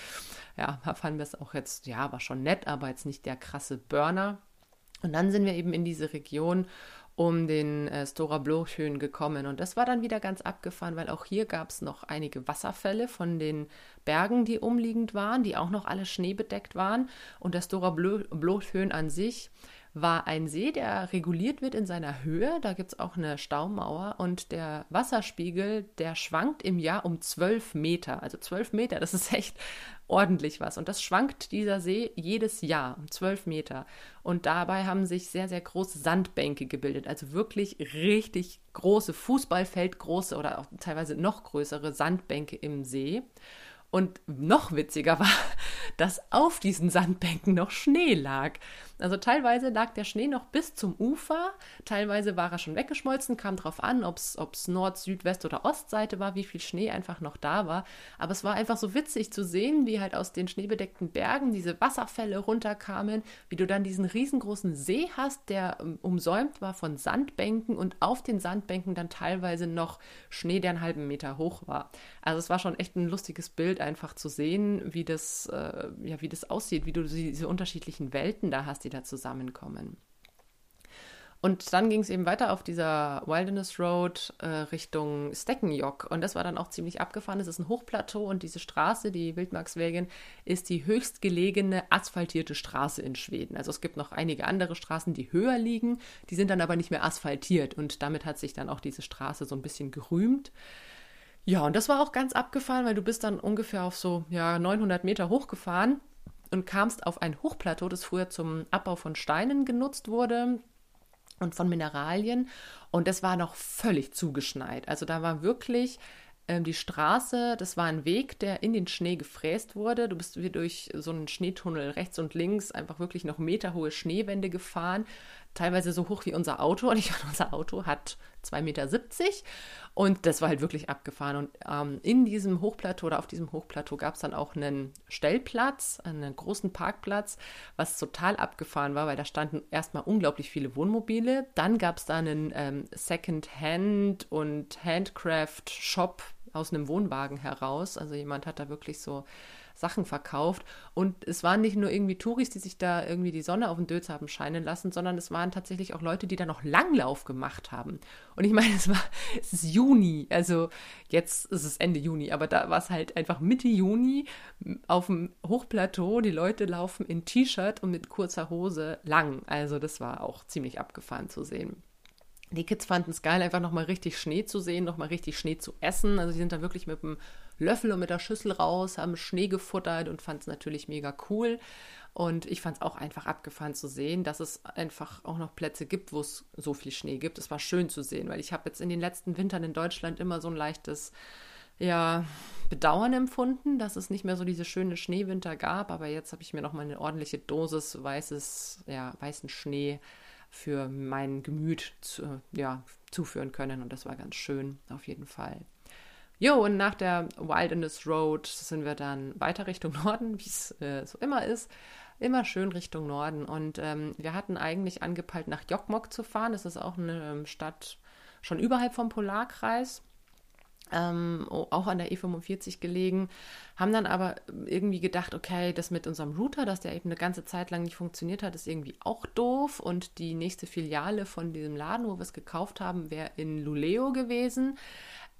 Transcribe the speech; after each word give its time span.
ja, 0.57 0.81
fanden 0.95 1.19
wir 1.19 1.25
es 1.25 1.41
auch 1.41 1.55
jetzt, 1.55 1.87
ja, 1.87 2.13
war 2.13 2.21
schon 2.21 2.43
nett, 2.43 2.67
aber 2.67 2.89
jetzt 2.89 3.07
nicht 3.07 3.25
der 3.25 3.37
krasse 3.37 3.79
Burner. 3.79 4.39
Und 5.03 5.13
dann 5.13 5.33
sind 5.33 5.45
wir 5.45 5.55
eben 5.55 5.73
in 5.73 5.85
diese 5.85 6.13
Region 6.13 6.67
um 7.29 7.47
den 7.47 7.87
äh, 7.87 8.05
Stora 8.05 8.39
Blåsjön 8.39 8.99
gekommen. 8.99 9.47
Und 9.47 9.61
das 9.61 9.77
war 9.77 9.87
dann 9.87 10.03
wieder 10.03 10.19
ganz 10.19 10.41
abgefahren, 10.41 10.97
weil 10.97 11.09
auch 11.09 11.25
hier 11.25 11.47
gab 11.47 11.71
es 11.71 11.81
noch 11.81 12.03
einige 12.03 12.49
Wasserfälle 12.49 13.07
von 13.07 13.39
den 13.39 13.69
Bergen, 14.05 14.45
die 14.45 14.59
umliegend 14.59 15.15
waren, 15.15 15.45
die 15.45 15.57
auch 15.57 15.71
noch 15.71 15.85
alle 15.85 16.05
schneebedeckt 16.05 16.75
waren. 16.75 17.09
Und 17.39 17.55
der 17.55 17.63
Stora 17.63 17.91
Blåsjön 17.91 18.91
an 18.91 19.09
sich 19.09 19.51
war 19.95 20.27
ein 20.27 20.49
See, 20.49 20.73
der 20.73 21.13
reguliert 21.13 21.61
wird 21.61 21.75
in 21.75 21.87
seiner 21.87 22.25
Höhe. 22.25 22.59
Da 22.63 22.73
gibt 22.73 22.93
es 22.93 22.99
auch 22.99 23.17
eine 23.17 23.37
Staumauer 23.37 24.15
und 24.19 24.51
der 24.51 24.87
Wasserspiegel, 24.89 25.85
der 25.99 26.15
schwankt 26.15 26.63
im 26.63 26.79
Jahr 26.79 27.05
um 27.05 27.21
12 27.21 27.75
Meter. 27.75 28.23
Also 28.23 28.39
12 28.39 28.73
Meter, 28.73 29.01
das 29.01 29.13
ist 29.13 29.33
echt 29.33 29.57
ordentlich 30.09 30.61
was. 30.61 30.79
Und 30.79 30.89
das 30.89 31.03
schwankt 31.03 31.53
dieser 31.53 31.81
See 31.81 32.11
jedes 32.17 32.63
Jahr 32.63 32.97
um 32.99 33.11
12 33.11 33.47
Meter. 33.47 33.87
Und 34.23 34.47
dabei 34.47 34.85
haben 34.85 35.05
sich 35.05 35.29
sehr, 35.29 35.49
sehr 35.49 35.61
große 35.61 35.99
Sandbänke 35.99 36.67
gebildet. 36.67 37.07
Also 37.07 37.33
wirklich 37.33 37.77
richtig 37.79 38.61
große 38.73 39.13
Fußballfeldgroße 39.13 40.37
oder 40.37 40.59
auch 40.59 40.67
teilweise 40.81 41.17
noch 41.17 41.45
größere 41.45 41.93
Sandbänke 41.93 42.57
im 42.57 42.85
See. 42.85 43.23
Und 43.91 44.23
noch 44.27 44.73
witziger 44.73 45.19
war, 45.19 45.29
dass 45.99 46.21
auf 46.33 46.61
diesen 46.61 46.89
Sandbänken 46.89 47.53
noch 47.53 47.71
Schnee 47.71 48.15
lag. 48.15 48.59
Also 49.03 49.17
teilweise 49.17 49.71
lag 49.71 49.91
der 49.95 50.05
Schnee 50.05 50.29
noch 50.29 50.45
bis 50.45 50.77
zum 50.77 50.95
Ufer, 50.97 51.51
teilweise 51.85 52.37
war 52.37 52.53
er 52.53 52.59
schon 52.59 52.77
weggeschmolzen, 52.77 53.37
kam 53.37 53.57
darauf 53.57 53.83
an, 53.83 54.05
ob 54.05 54.19
es 54.19 54.69
Nord-, 54.69 54.97
Süd-, 54.97 55.25
West- 55.25 55.45
oder 55.45 55.65
Ostseite 55.65 56.21
war, 56.21 56.37
wie 56.37 56.45
viel 56.45 56.61
Schnee 56.61 56.89
einfach 56.89 57.21
noch 57.21 57.37
da 57.37 57.67
war. 57.67 57.85
Aber 58.17 58.31
es 58.31 58.45
war 58.45 58.55
einfach 58.55 58.77
so 58.77 58.95
witzig 58.95 59.33
zu 59.33 59.45
sehen, 59.45 59.87
wie 59.87 59.99
halt 59.99 60.15
aus 60.15 60.33
den 60.33 60.47
schneebedeckten 60.47 61.11
Bergen 61.11 61.53
diese 61.53 61.81
Wasserfälle 61.81 62.39
runterkamen, 62.39 63.25
wie 63.49 63.57
du 63.57 63.67
dann 63.67 63.83
diesen 63.83 64.05
riesengroßen 64.05 64.77
See 64.77 65.09
hast, 65.17 65.49
der 65.49 65.79
um, 65.81 65.99
umsäumt 66.01 66.61
war 66.61 66.73
von 66.73 66.97
Sandbänken 66.97 67.77
und 67.77 67.97
auf 67.99 68.23
den 68.23 68.39
Sandbänken 68.39 68.95
dann 68.95 69.09
teilweise 69.09 69.67
noch 69.67 69.99
Schnee, 70.31 70.61
der 70.61 70.71
einen 70.71 70.81
halben 70.81 71.09
Meter 71.09 71.39
hoch 71.39 71.63
war. 71.67 71.91
Also 72.23 72.39
es 72.39 72.51
war 72.51 72.61
schon 72.61 72.79
echt 72.79 72.95
ein 72.95 73.09
lustiges 73.09 73.49
Bild, 73.49 73.81
einfach 73.81 74.15
zu 74.15 74.29
sehen, 74.29 74.81
wie 74.95 75.05
das, 75.05 75.47
äh, 75.47 75.89
ja, 76.05 76.21
wie 76.21 76.29
das 76.29 76.49
aussieht, 76.49 76.87
wie 76.87 76.93
du 76.93 77.03
diese 77.03 77.49
unterschiedlichen 77.49 78.13
Welten 78.13 78.53
da 78.53 78.65
hast, 78.65 78.85
die 78.85 78.92
da 78.93 79.03
zusammenkommen. 79.05 79.97
Und 81.45 81.73
dann 81.73 81.91
ging 81.91 82.03
es 82.03 82.09
eben 82.09 82.25
weiter 82.25 82.53
auf 82.53 82.63
dieser 82.63 83.25
Wilderness 83.27 83.81
Road 83.81 84.33
äh, 84.39 84.47
Richtung 84.47 85.35
Stekkenjock. 85.35 86.07
Und 86.09 86.21
das 86.21 86.37
war 86.37 86.45
dann 86.45 86.57
auch 86.57 86.69
ziemlich 86.69 87.01
abgefahren. 87.01 87.41
Es 87.41 87.49
ist 87.49 87.59
ein 87.59 87.67
Hochplateau 87.67 88.23
und 88.31 88.45
diese 88.45 88.61
Straße, 88.61 89.11
die 89.11 89.35
Wildmarkswegen, 89.35 90.07
ist 90.45 90.69
die 90.69 90.87
höchstgelegene 90.87 91.83
asphaltierte 91.91 92.55
Straße 92.55 93.03
in 93.03 93.17
Schweden. 93.17 93.57
Also 93.57 93.71
es 93.71 93.81
gibt 93.81 93.97
noch 93.97 94.13
einige 94.13 94.47
andere 94.47 94.77
Straßen, 94.77 95.15
die 95.15 95.33
höher 95.33 95.59
liegen. 95.59 95.99
Die 96.31 96.37
sind 96.37 96.49
dann 96.49 96.61
aber 96.61 96.77
nicht 96.77 96.93
mehr 96.93 97.05
asphaltiert. 97.05 97.75
Und 97.75 98.03
damit 98.03 98.25
hat 98.25 98.39
sich 98.39 98.53
dann 98.53 98.69
auch 98.69 98.79
diese 98.79 99.03
Straße 99.03 99.45
so 99.45 99.57
ein 99.57 99.63
bisschen 99.63 99.91
gerühmt. 99.91 100.53
Ja, 101.45 101.67
und 101.67 101.75
das 101.75 101.89
war 101.89 102.01
auch 102.01 102.13
ganz 102.13 102.35
abgefahren, 102.35 102.87
weil 102.87 102.95
du 102.95 103.03
bist 103.03 103.25
dann 103.25 103.41
ungefähr 103.41 103.83
auf 103.83 103.97
so 103.97 104.25
ja, 104.31 104.61
900 104.61 105.03
Meter 105.03 105.29
hochgefahren 105.29 106.01
und 106.53 106.67
kamst 106.67 107.07
auf 107.07 107.23
ein 107.23 107.43
Hochplateau, 107.43 107.89
das 107.89 108.05
früher 108.05 108.29
zum 108.29 108.67
Abbau 108.71 108.97
von 108.97 109.17
Steinen 109.17 109.65
genutzt 109.65 110.09
wurde 110.09 110.61
und 111.41 111.55
von 111.55 111.69
Mineralien. 111.69 112.49
Und 112.91 113.09
das 113.09 113.23
war 113.23 113.37
noch 113.37 113.55
völlig 113.55 114.13
zugeschneit. 114.13 114.89
Also 114.89 115.07
da 115.07 115.23
war 115.23 115.43
wirklich 115.43 115.99
ähm, 116.49 116.65
die 116.65 116.75
Straße, 116.75 117.57
das 117.57 117.77
war 117.77 117.87
ein 117.87 118.05
Weg, 118.05 118.39
der 118.41 118.63
in 118.63 118.73
den 118.73 118.87
Schnee 118.87 119.17
gefräst 119.17 119.77
wurde. 119.77 120.09
Du 120.09 120.17
bist 120.17 120.41
wie 120.43 120.51
durch 120.51 120.91
so 120.95 121.11
einen 121.11 121.29
Schneetunnel 121.29 121.91
rechts 121.91 122.19
und 122.19 122.35
links 122.35 122.73
einfach 122.73 122.99
wirklich 122.99 123.25
noch 123.25 123.39
meterhohe 123.39 123.91
Schneewände 123.91 124.51
gefahren 124.51 125.07
teilweise 125.55 125.93
so 125.93 126.09
hoch 126.09 126.25
wie 126.27 126.35
unser 126.35 126.61
Auto. 126.61 126.89
Und 126.91 126.99
ich 126.99 127.11
meine, 127.11 127.25
unser 127.29 127.55
Auto 127.55 127.85
hat 127.85 128.17
2,70 128.45 128.63
Meter 128.63 128.89
und 129.95 130.27
das 130.27 130.41
war 130.41 130.49
halt 130.49 130.61
wirklich 130.61 130.89
abgefahren. 130.89 131.37
Und 131.37 131.51
ähm, 131.69 132.01
in 132.03 132.25
diesem 132.25 132.61
Hochplateau 132.61 133.07
oder 133.07 133.19
auf 133.19 133.27
diesem 133.27 133.53
Hochplateau 133.53 133.97
gab 133.97 134.15
es 134.15 134.21
dann 134.21 134.35
auch 134.35 134.57
einen 134.57 134.93
Stellplatz, 135.09 136.01
einen 136.03 136.35
großen 136.35 136.73
Parkplatz, 136.73 137.37
was 137.77 137.99
total 137.99 138.37
abgefahren 138.37 138.95
war, 138.95 139.07
weil 139.07 139.17
da 139.17 139.25
standen 139.25 139.63
erstmal 139.71 140.03
unglaublich 140.05 140.51
viele 140.51 140.75
Wohnmobile. 140.77 141.47
Dann 141.55 141.79
gab 141.79 141.99
es 141.99 142.07
da 142.07 142.17
einen 142.17 142.53
ähm, 142.55 142.85
Second-Hand 142.91 144.27
und 144.31 144.83
Handcraft-Shop 144.83 146.23
aus 146.53 146.73
einem 146.73 146.89
Wohnwagen 146.89 147.37
heraus. 147.37 147.99
Also 147.99 148.15
jemand 148.15 148.47
hat 148.47 148.59
da 148.59 148.69
wirklich 148.69 149.01
so 149.01 149.25
Sachen 149.75 150.05
verkauft. 150.05 150.65
Und 150.95 151.27
es 151.27 151.43
waren 151.43 151.61
nicht 151.61 151.77
nur 151.77 151.91
irgendwie 151.91 152.19
Touris, 152.19 152.51
die 152.51 152.59
sich 152.59 152.79
da 152.79 153.07
irgendwie 153.07 153.33
die 153.33 153.43
Sonne 153.43 153.69
auf 153.71 153.77
den 153.77 153.87
Dötz 153.87 154.09
haben 154.09 154.29
scheinen 154.29 154.65
lassen, 154.65 154.93
sondern 154.93 155.19
es 155.19 155.31
waren 155.31 155.51
tatsächlich 155.51 155.95
auch 155.95 156.03
Leute, 156.03 156.27
die 156.27 156.37
da 156.37 156.47
noch 156.47 156.63
Langlauf 156.65 157.25
gemacht 157.25 157.73
haben. 157.73 158.01
Und 158.37 158.45
ich 158.45 158.53
meine, 158.53 158.75
es 158.75 158.89
war, 158.89 159.03
es 159.41 159.53
ist 159.53 159.65
Juni, 159.65 160.27
also 160.31 160.69
jetzt 161.09 161.47
ist 161.47 161.65
es 161.65 161.77
Ende 161.77 162.01
Juni, 162.01 162.33
aber 162.33 162.47
da 162.47 162.71
war 162.71 162.79
es 162.79 162.91
halt 162.91 163.17
einfach 163.17 163.41
Mitte 163.41 163.69
Juni 163.69 164.27
auf 164.87 165.07
dem 165.07 165.33
Hochplateau. 165.47 166.21
Die 166.21 166.31
Leute 166.31 166.65
laufen 166.65 167.07
in 167.07 167.25
T-Shirt 167.25 167.83
und 167.83 167.91
mit 167.91 168.09
kurzer 168.09 168.51
Hose 168.51 168.99
lang. 169.05 169.43
Also 169.47 169.79
das 169.79 170.01
war 170.01 170.23
auch 170.23 170.45
ziemlich 170.47 170.79
abgefahren 170.81 171.29
zu 171.29 171.45
sehen. 171.45 171.83
Die 172.53 172.65
Kids 172.65 172.85
fanden 172.85 173.11
es 173.11 173.23
geil, 173.23 173.41
einfach 173.41 173.61
nochmal 173.61 173.85
richtig 173.85 174.19
Schnee 174.19 174.45
zu 174.45 174.61
sehen, 174.61 174.85
nochmal 174.85 175.09
richtig 175.09 175.39
Schnee 175.39 175.57
zu 175.57 175.73
essen. 175.81 176.19
Also 176.19 176.33
die 176.33 176.39
sind 176.39 176.53
da 176.53 176.61
wirklich 176.61 176.87
mit 176.87 177.03
dem 177.03 177.17
Löffel 177.59 177.93
und 177.93 178.01
mit 178.01 178.11
der 178.11 178.19
Schüssel 178.19 178.53
raus, 178.53 178.99
haben 178.99 179.17
Schnee 179.17 179.49
gefuttert 179.49 180.09
und 180.09 180.23
fanden 180.23 180.41
es 180.41 180.47
natürlich 180.47 180.89
mega 180.89 181.15
cool. 181.31 181.59
Und 182.15 182.45
ich 182.47 182.61
fand 182.61 182.77
es 182.77 182.83
auch 182.83 182.97
einfach 182.97 183.27
abgefahren 183.27 183.75
zu 183.75 183.89
sehen, 183.89 184.23
dass 184.23 184.41
es 184.41 184.65
einfach 184.65 185.25
auch 185.25 185.39
noch 185.39 185.55
Plätze 185.57 185.87
gibt, 185.87 186.13
wo 186.13 186.21
es 186.21 186.45
so 186.57 186.75
viel 186.75 186.93
Schnee 186.93 187.19
gibt. 187.19 187.39
Es 187.39 187.51
war 187.51 187.59
schön 187.59 187.89
zu 187.89 188.03
sehen, 188.03 188.29
weil 188.29 188.41
ich 188.41 188.53
habe 188.53 188.65
jetzt 188.67 188.81
in 188.81 188.91
den 188.91 189.01
letzten 189.01 189.37
Wintern 189.39 189.65
in 189.65 189.73
Deutschland 189.73 190.21
immer 190.21 190.41
so 190.41 190.49
ein 190.49 190.57
leichtes 190.57 191.13
ja, 191.79 192.25
Bedauern 192.69 193.15
empfunden, 193.15 193.79
dass 193.79 193.97
es 193.97 194.11
nicht 194.11 194.25
mehr 194.25 194.37
so 194.37 194.45
diese 194.45 194.65
schöne 194.67 194.97
Schneewinter 194.97 195.57
gab. 195.57 195.91
Aber 195.91 196.07
jetzt 196.07 196.33
habe 196.33 196.43
ich 196.43 196.53
mir 196.53 196.61
noch 196.61 196.75
mal 196.75 196.83
eine 196.83 197.01
ordentliche 197.01 197.39
Dosis 197.39 198.03
weißes, 198.03 198.85
ja, 198.87 199.15
weißen 199.21 199.49
Schnee 199.49 199.99
für 200.51 200.91
mein 200.91 201.43
Gemüt 201.43 201.95
zu, 202.03 202.43
ja, 202.53 202.85
zuführen 203.11 203.53
können. 203.53 203.81
Und 203.81 203.91
das 203.91 204.05
war 204.05 204.17
ganz 204.17 204.35
schön, 204.35 204.79
auf 204.91 205.09
jeden 205.09 205.25
Fall. 205.27 205.63
Jo, 206.43 206.55
und 206.57 206.77
nach 206.77 206.97
der 206.97 207.29
Wilderness 207.37 208.05
Road 208.05 208.49
sind 208.49 208.85
wir 208.85 208.97
dann 208.97 209.33
weiter 209.39 209.69
Richtung 209.69 209.93
Norden, 210.05 210.41
wie 210.41 210.49
es 210.49 210.73
äh, 210.81 211.07
so 211.07 211.17
immer 211.19 211.45
ist. 211.45 211.71
Immer 212.19 212.45
schön 212.45 212.73
Richtung 212.73 213.07
Norden. 213.07 213.45
Und 213.45 213.79
ähm, 213.79 214.17
wir 214.19 214.35
hatten 214.35 214.57
eigentlich 214.57 215.05
angepeilt, 215.05 215.47
nach 215.47 215.63
Jokmok 215.71 216.13
zu 216.13 216.25
fahren. 216.25 216.51
Das 216.51 216.67
ist 216.67 216.79
auch 216.79 216.99
eine 216.99 217.31
ähm, 217.31 217.47
Stadt 217.47 217.97
schon 218.41 218.59
überhalb 218.59 218.93
vom 218.93 219.09
Polarkreis 219.09 220.03
ähm, 220.93 221.47
auch 221.49 221.87
an 221.87 221.99
der 221.99 222.13
E45 222.13 222.81
gelegen, 222.81 223.29
haben 223.77 223.93
dann 223.93 224.07
aber 224.07 224.37
irgendwie 224.67 225.01
gedacht, 225.01 225.35
okay, 225.35 225.73
das 225.73 225.91
mit 225.91 226.07
unserem 226.07 226.37
Router, 226.37 226.67
dass 226.67 226.81
der 226.81 226.95
eben 226.95 227.09
eine 227.09 227.17
ganze 227.17 227.45
Zeit 227.45 227.71
lang 227.71 227.83
nicht 227.83 227.97
funktioniert 227.97 228.43
hat, 228.43 228.55
ist 228.55 228.69
irgendwie 228.69 228.97
auch 229.01 229.27
doof 229.27 229.81
und 229.81 230.19
die 230.19 230.35
nächste 230.35 230.67
Filiale 230.67 231.27
von 231.27 231.53
diesem 231.53 231.77
Laden, 231.77 232.07
wo 232.07 232.17
wir 232.17 232.23
es 232.23 232.33
gekauft 232.33 232.81
haben, 232.81 233.11
wäre 233.11 233.31
in 233.37 233.65
Luleo 233.65 234.13
gewesen, 234.13 234.79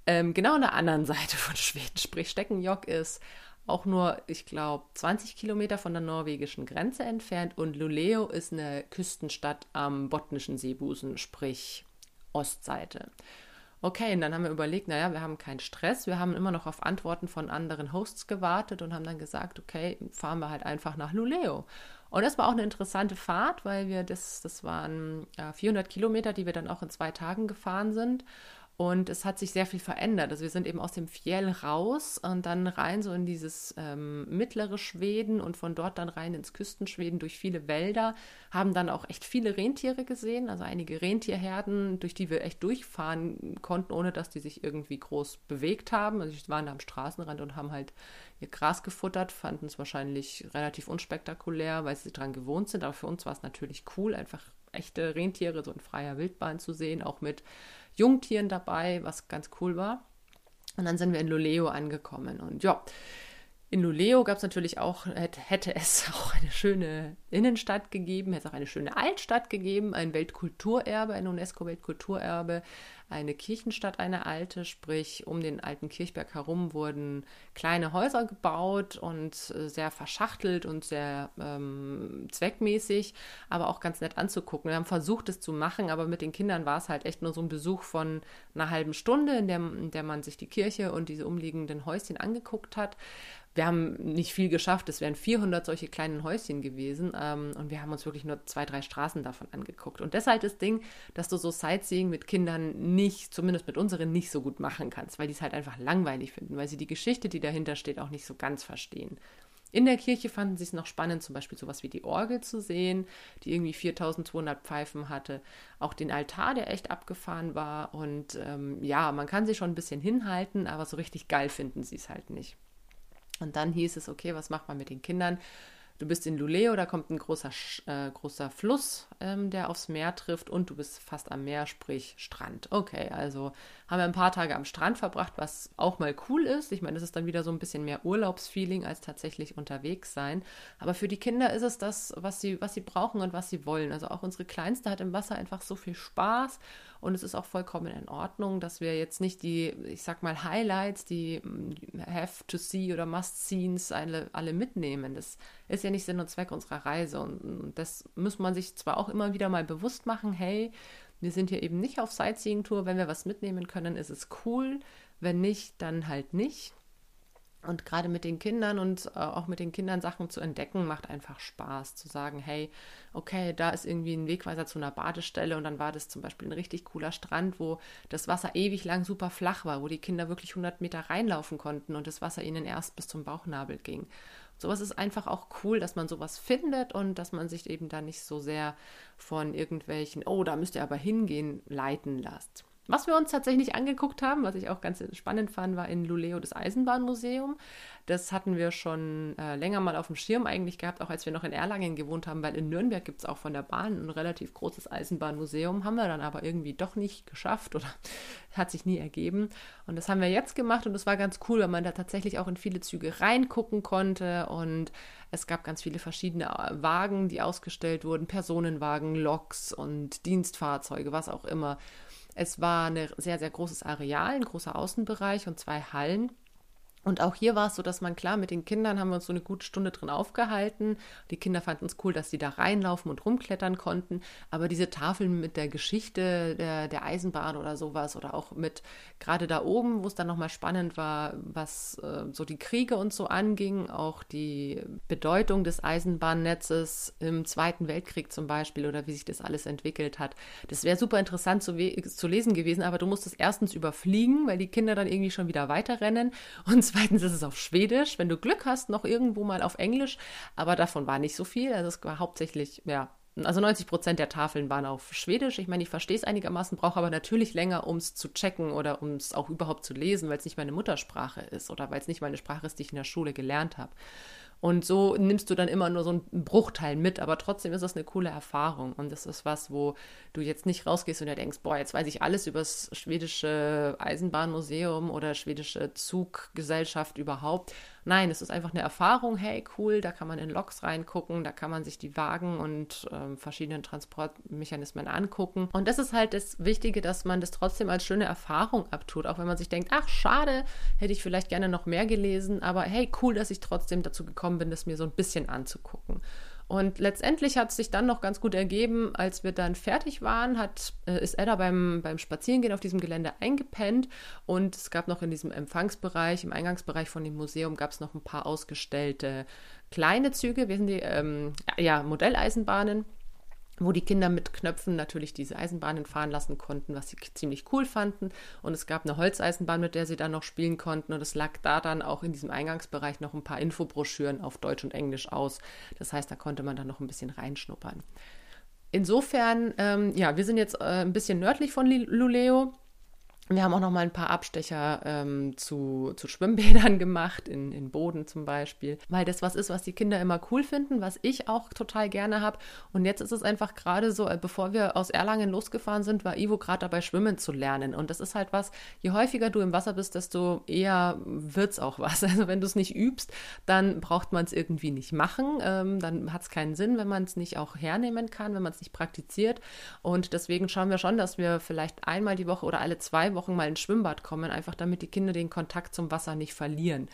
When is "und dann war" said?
175.57-175.91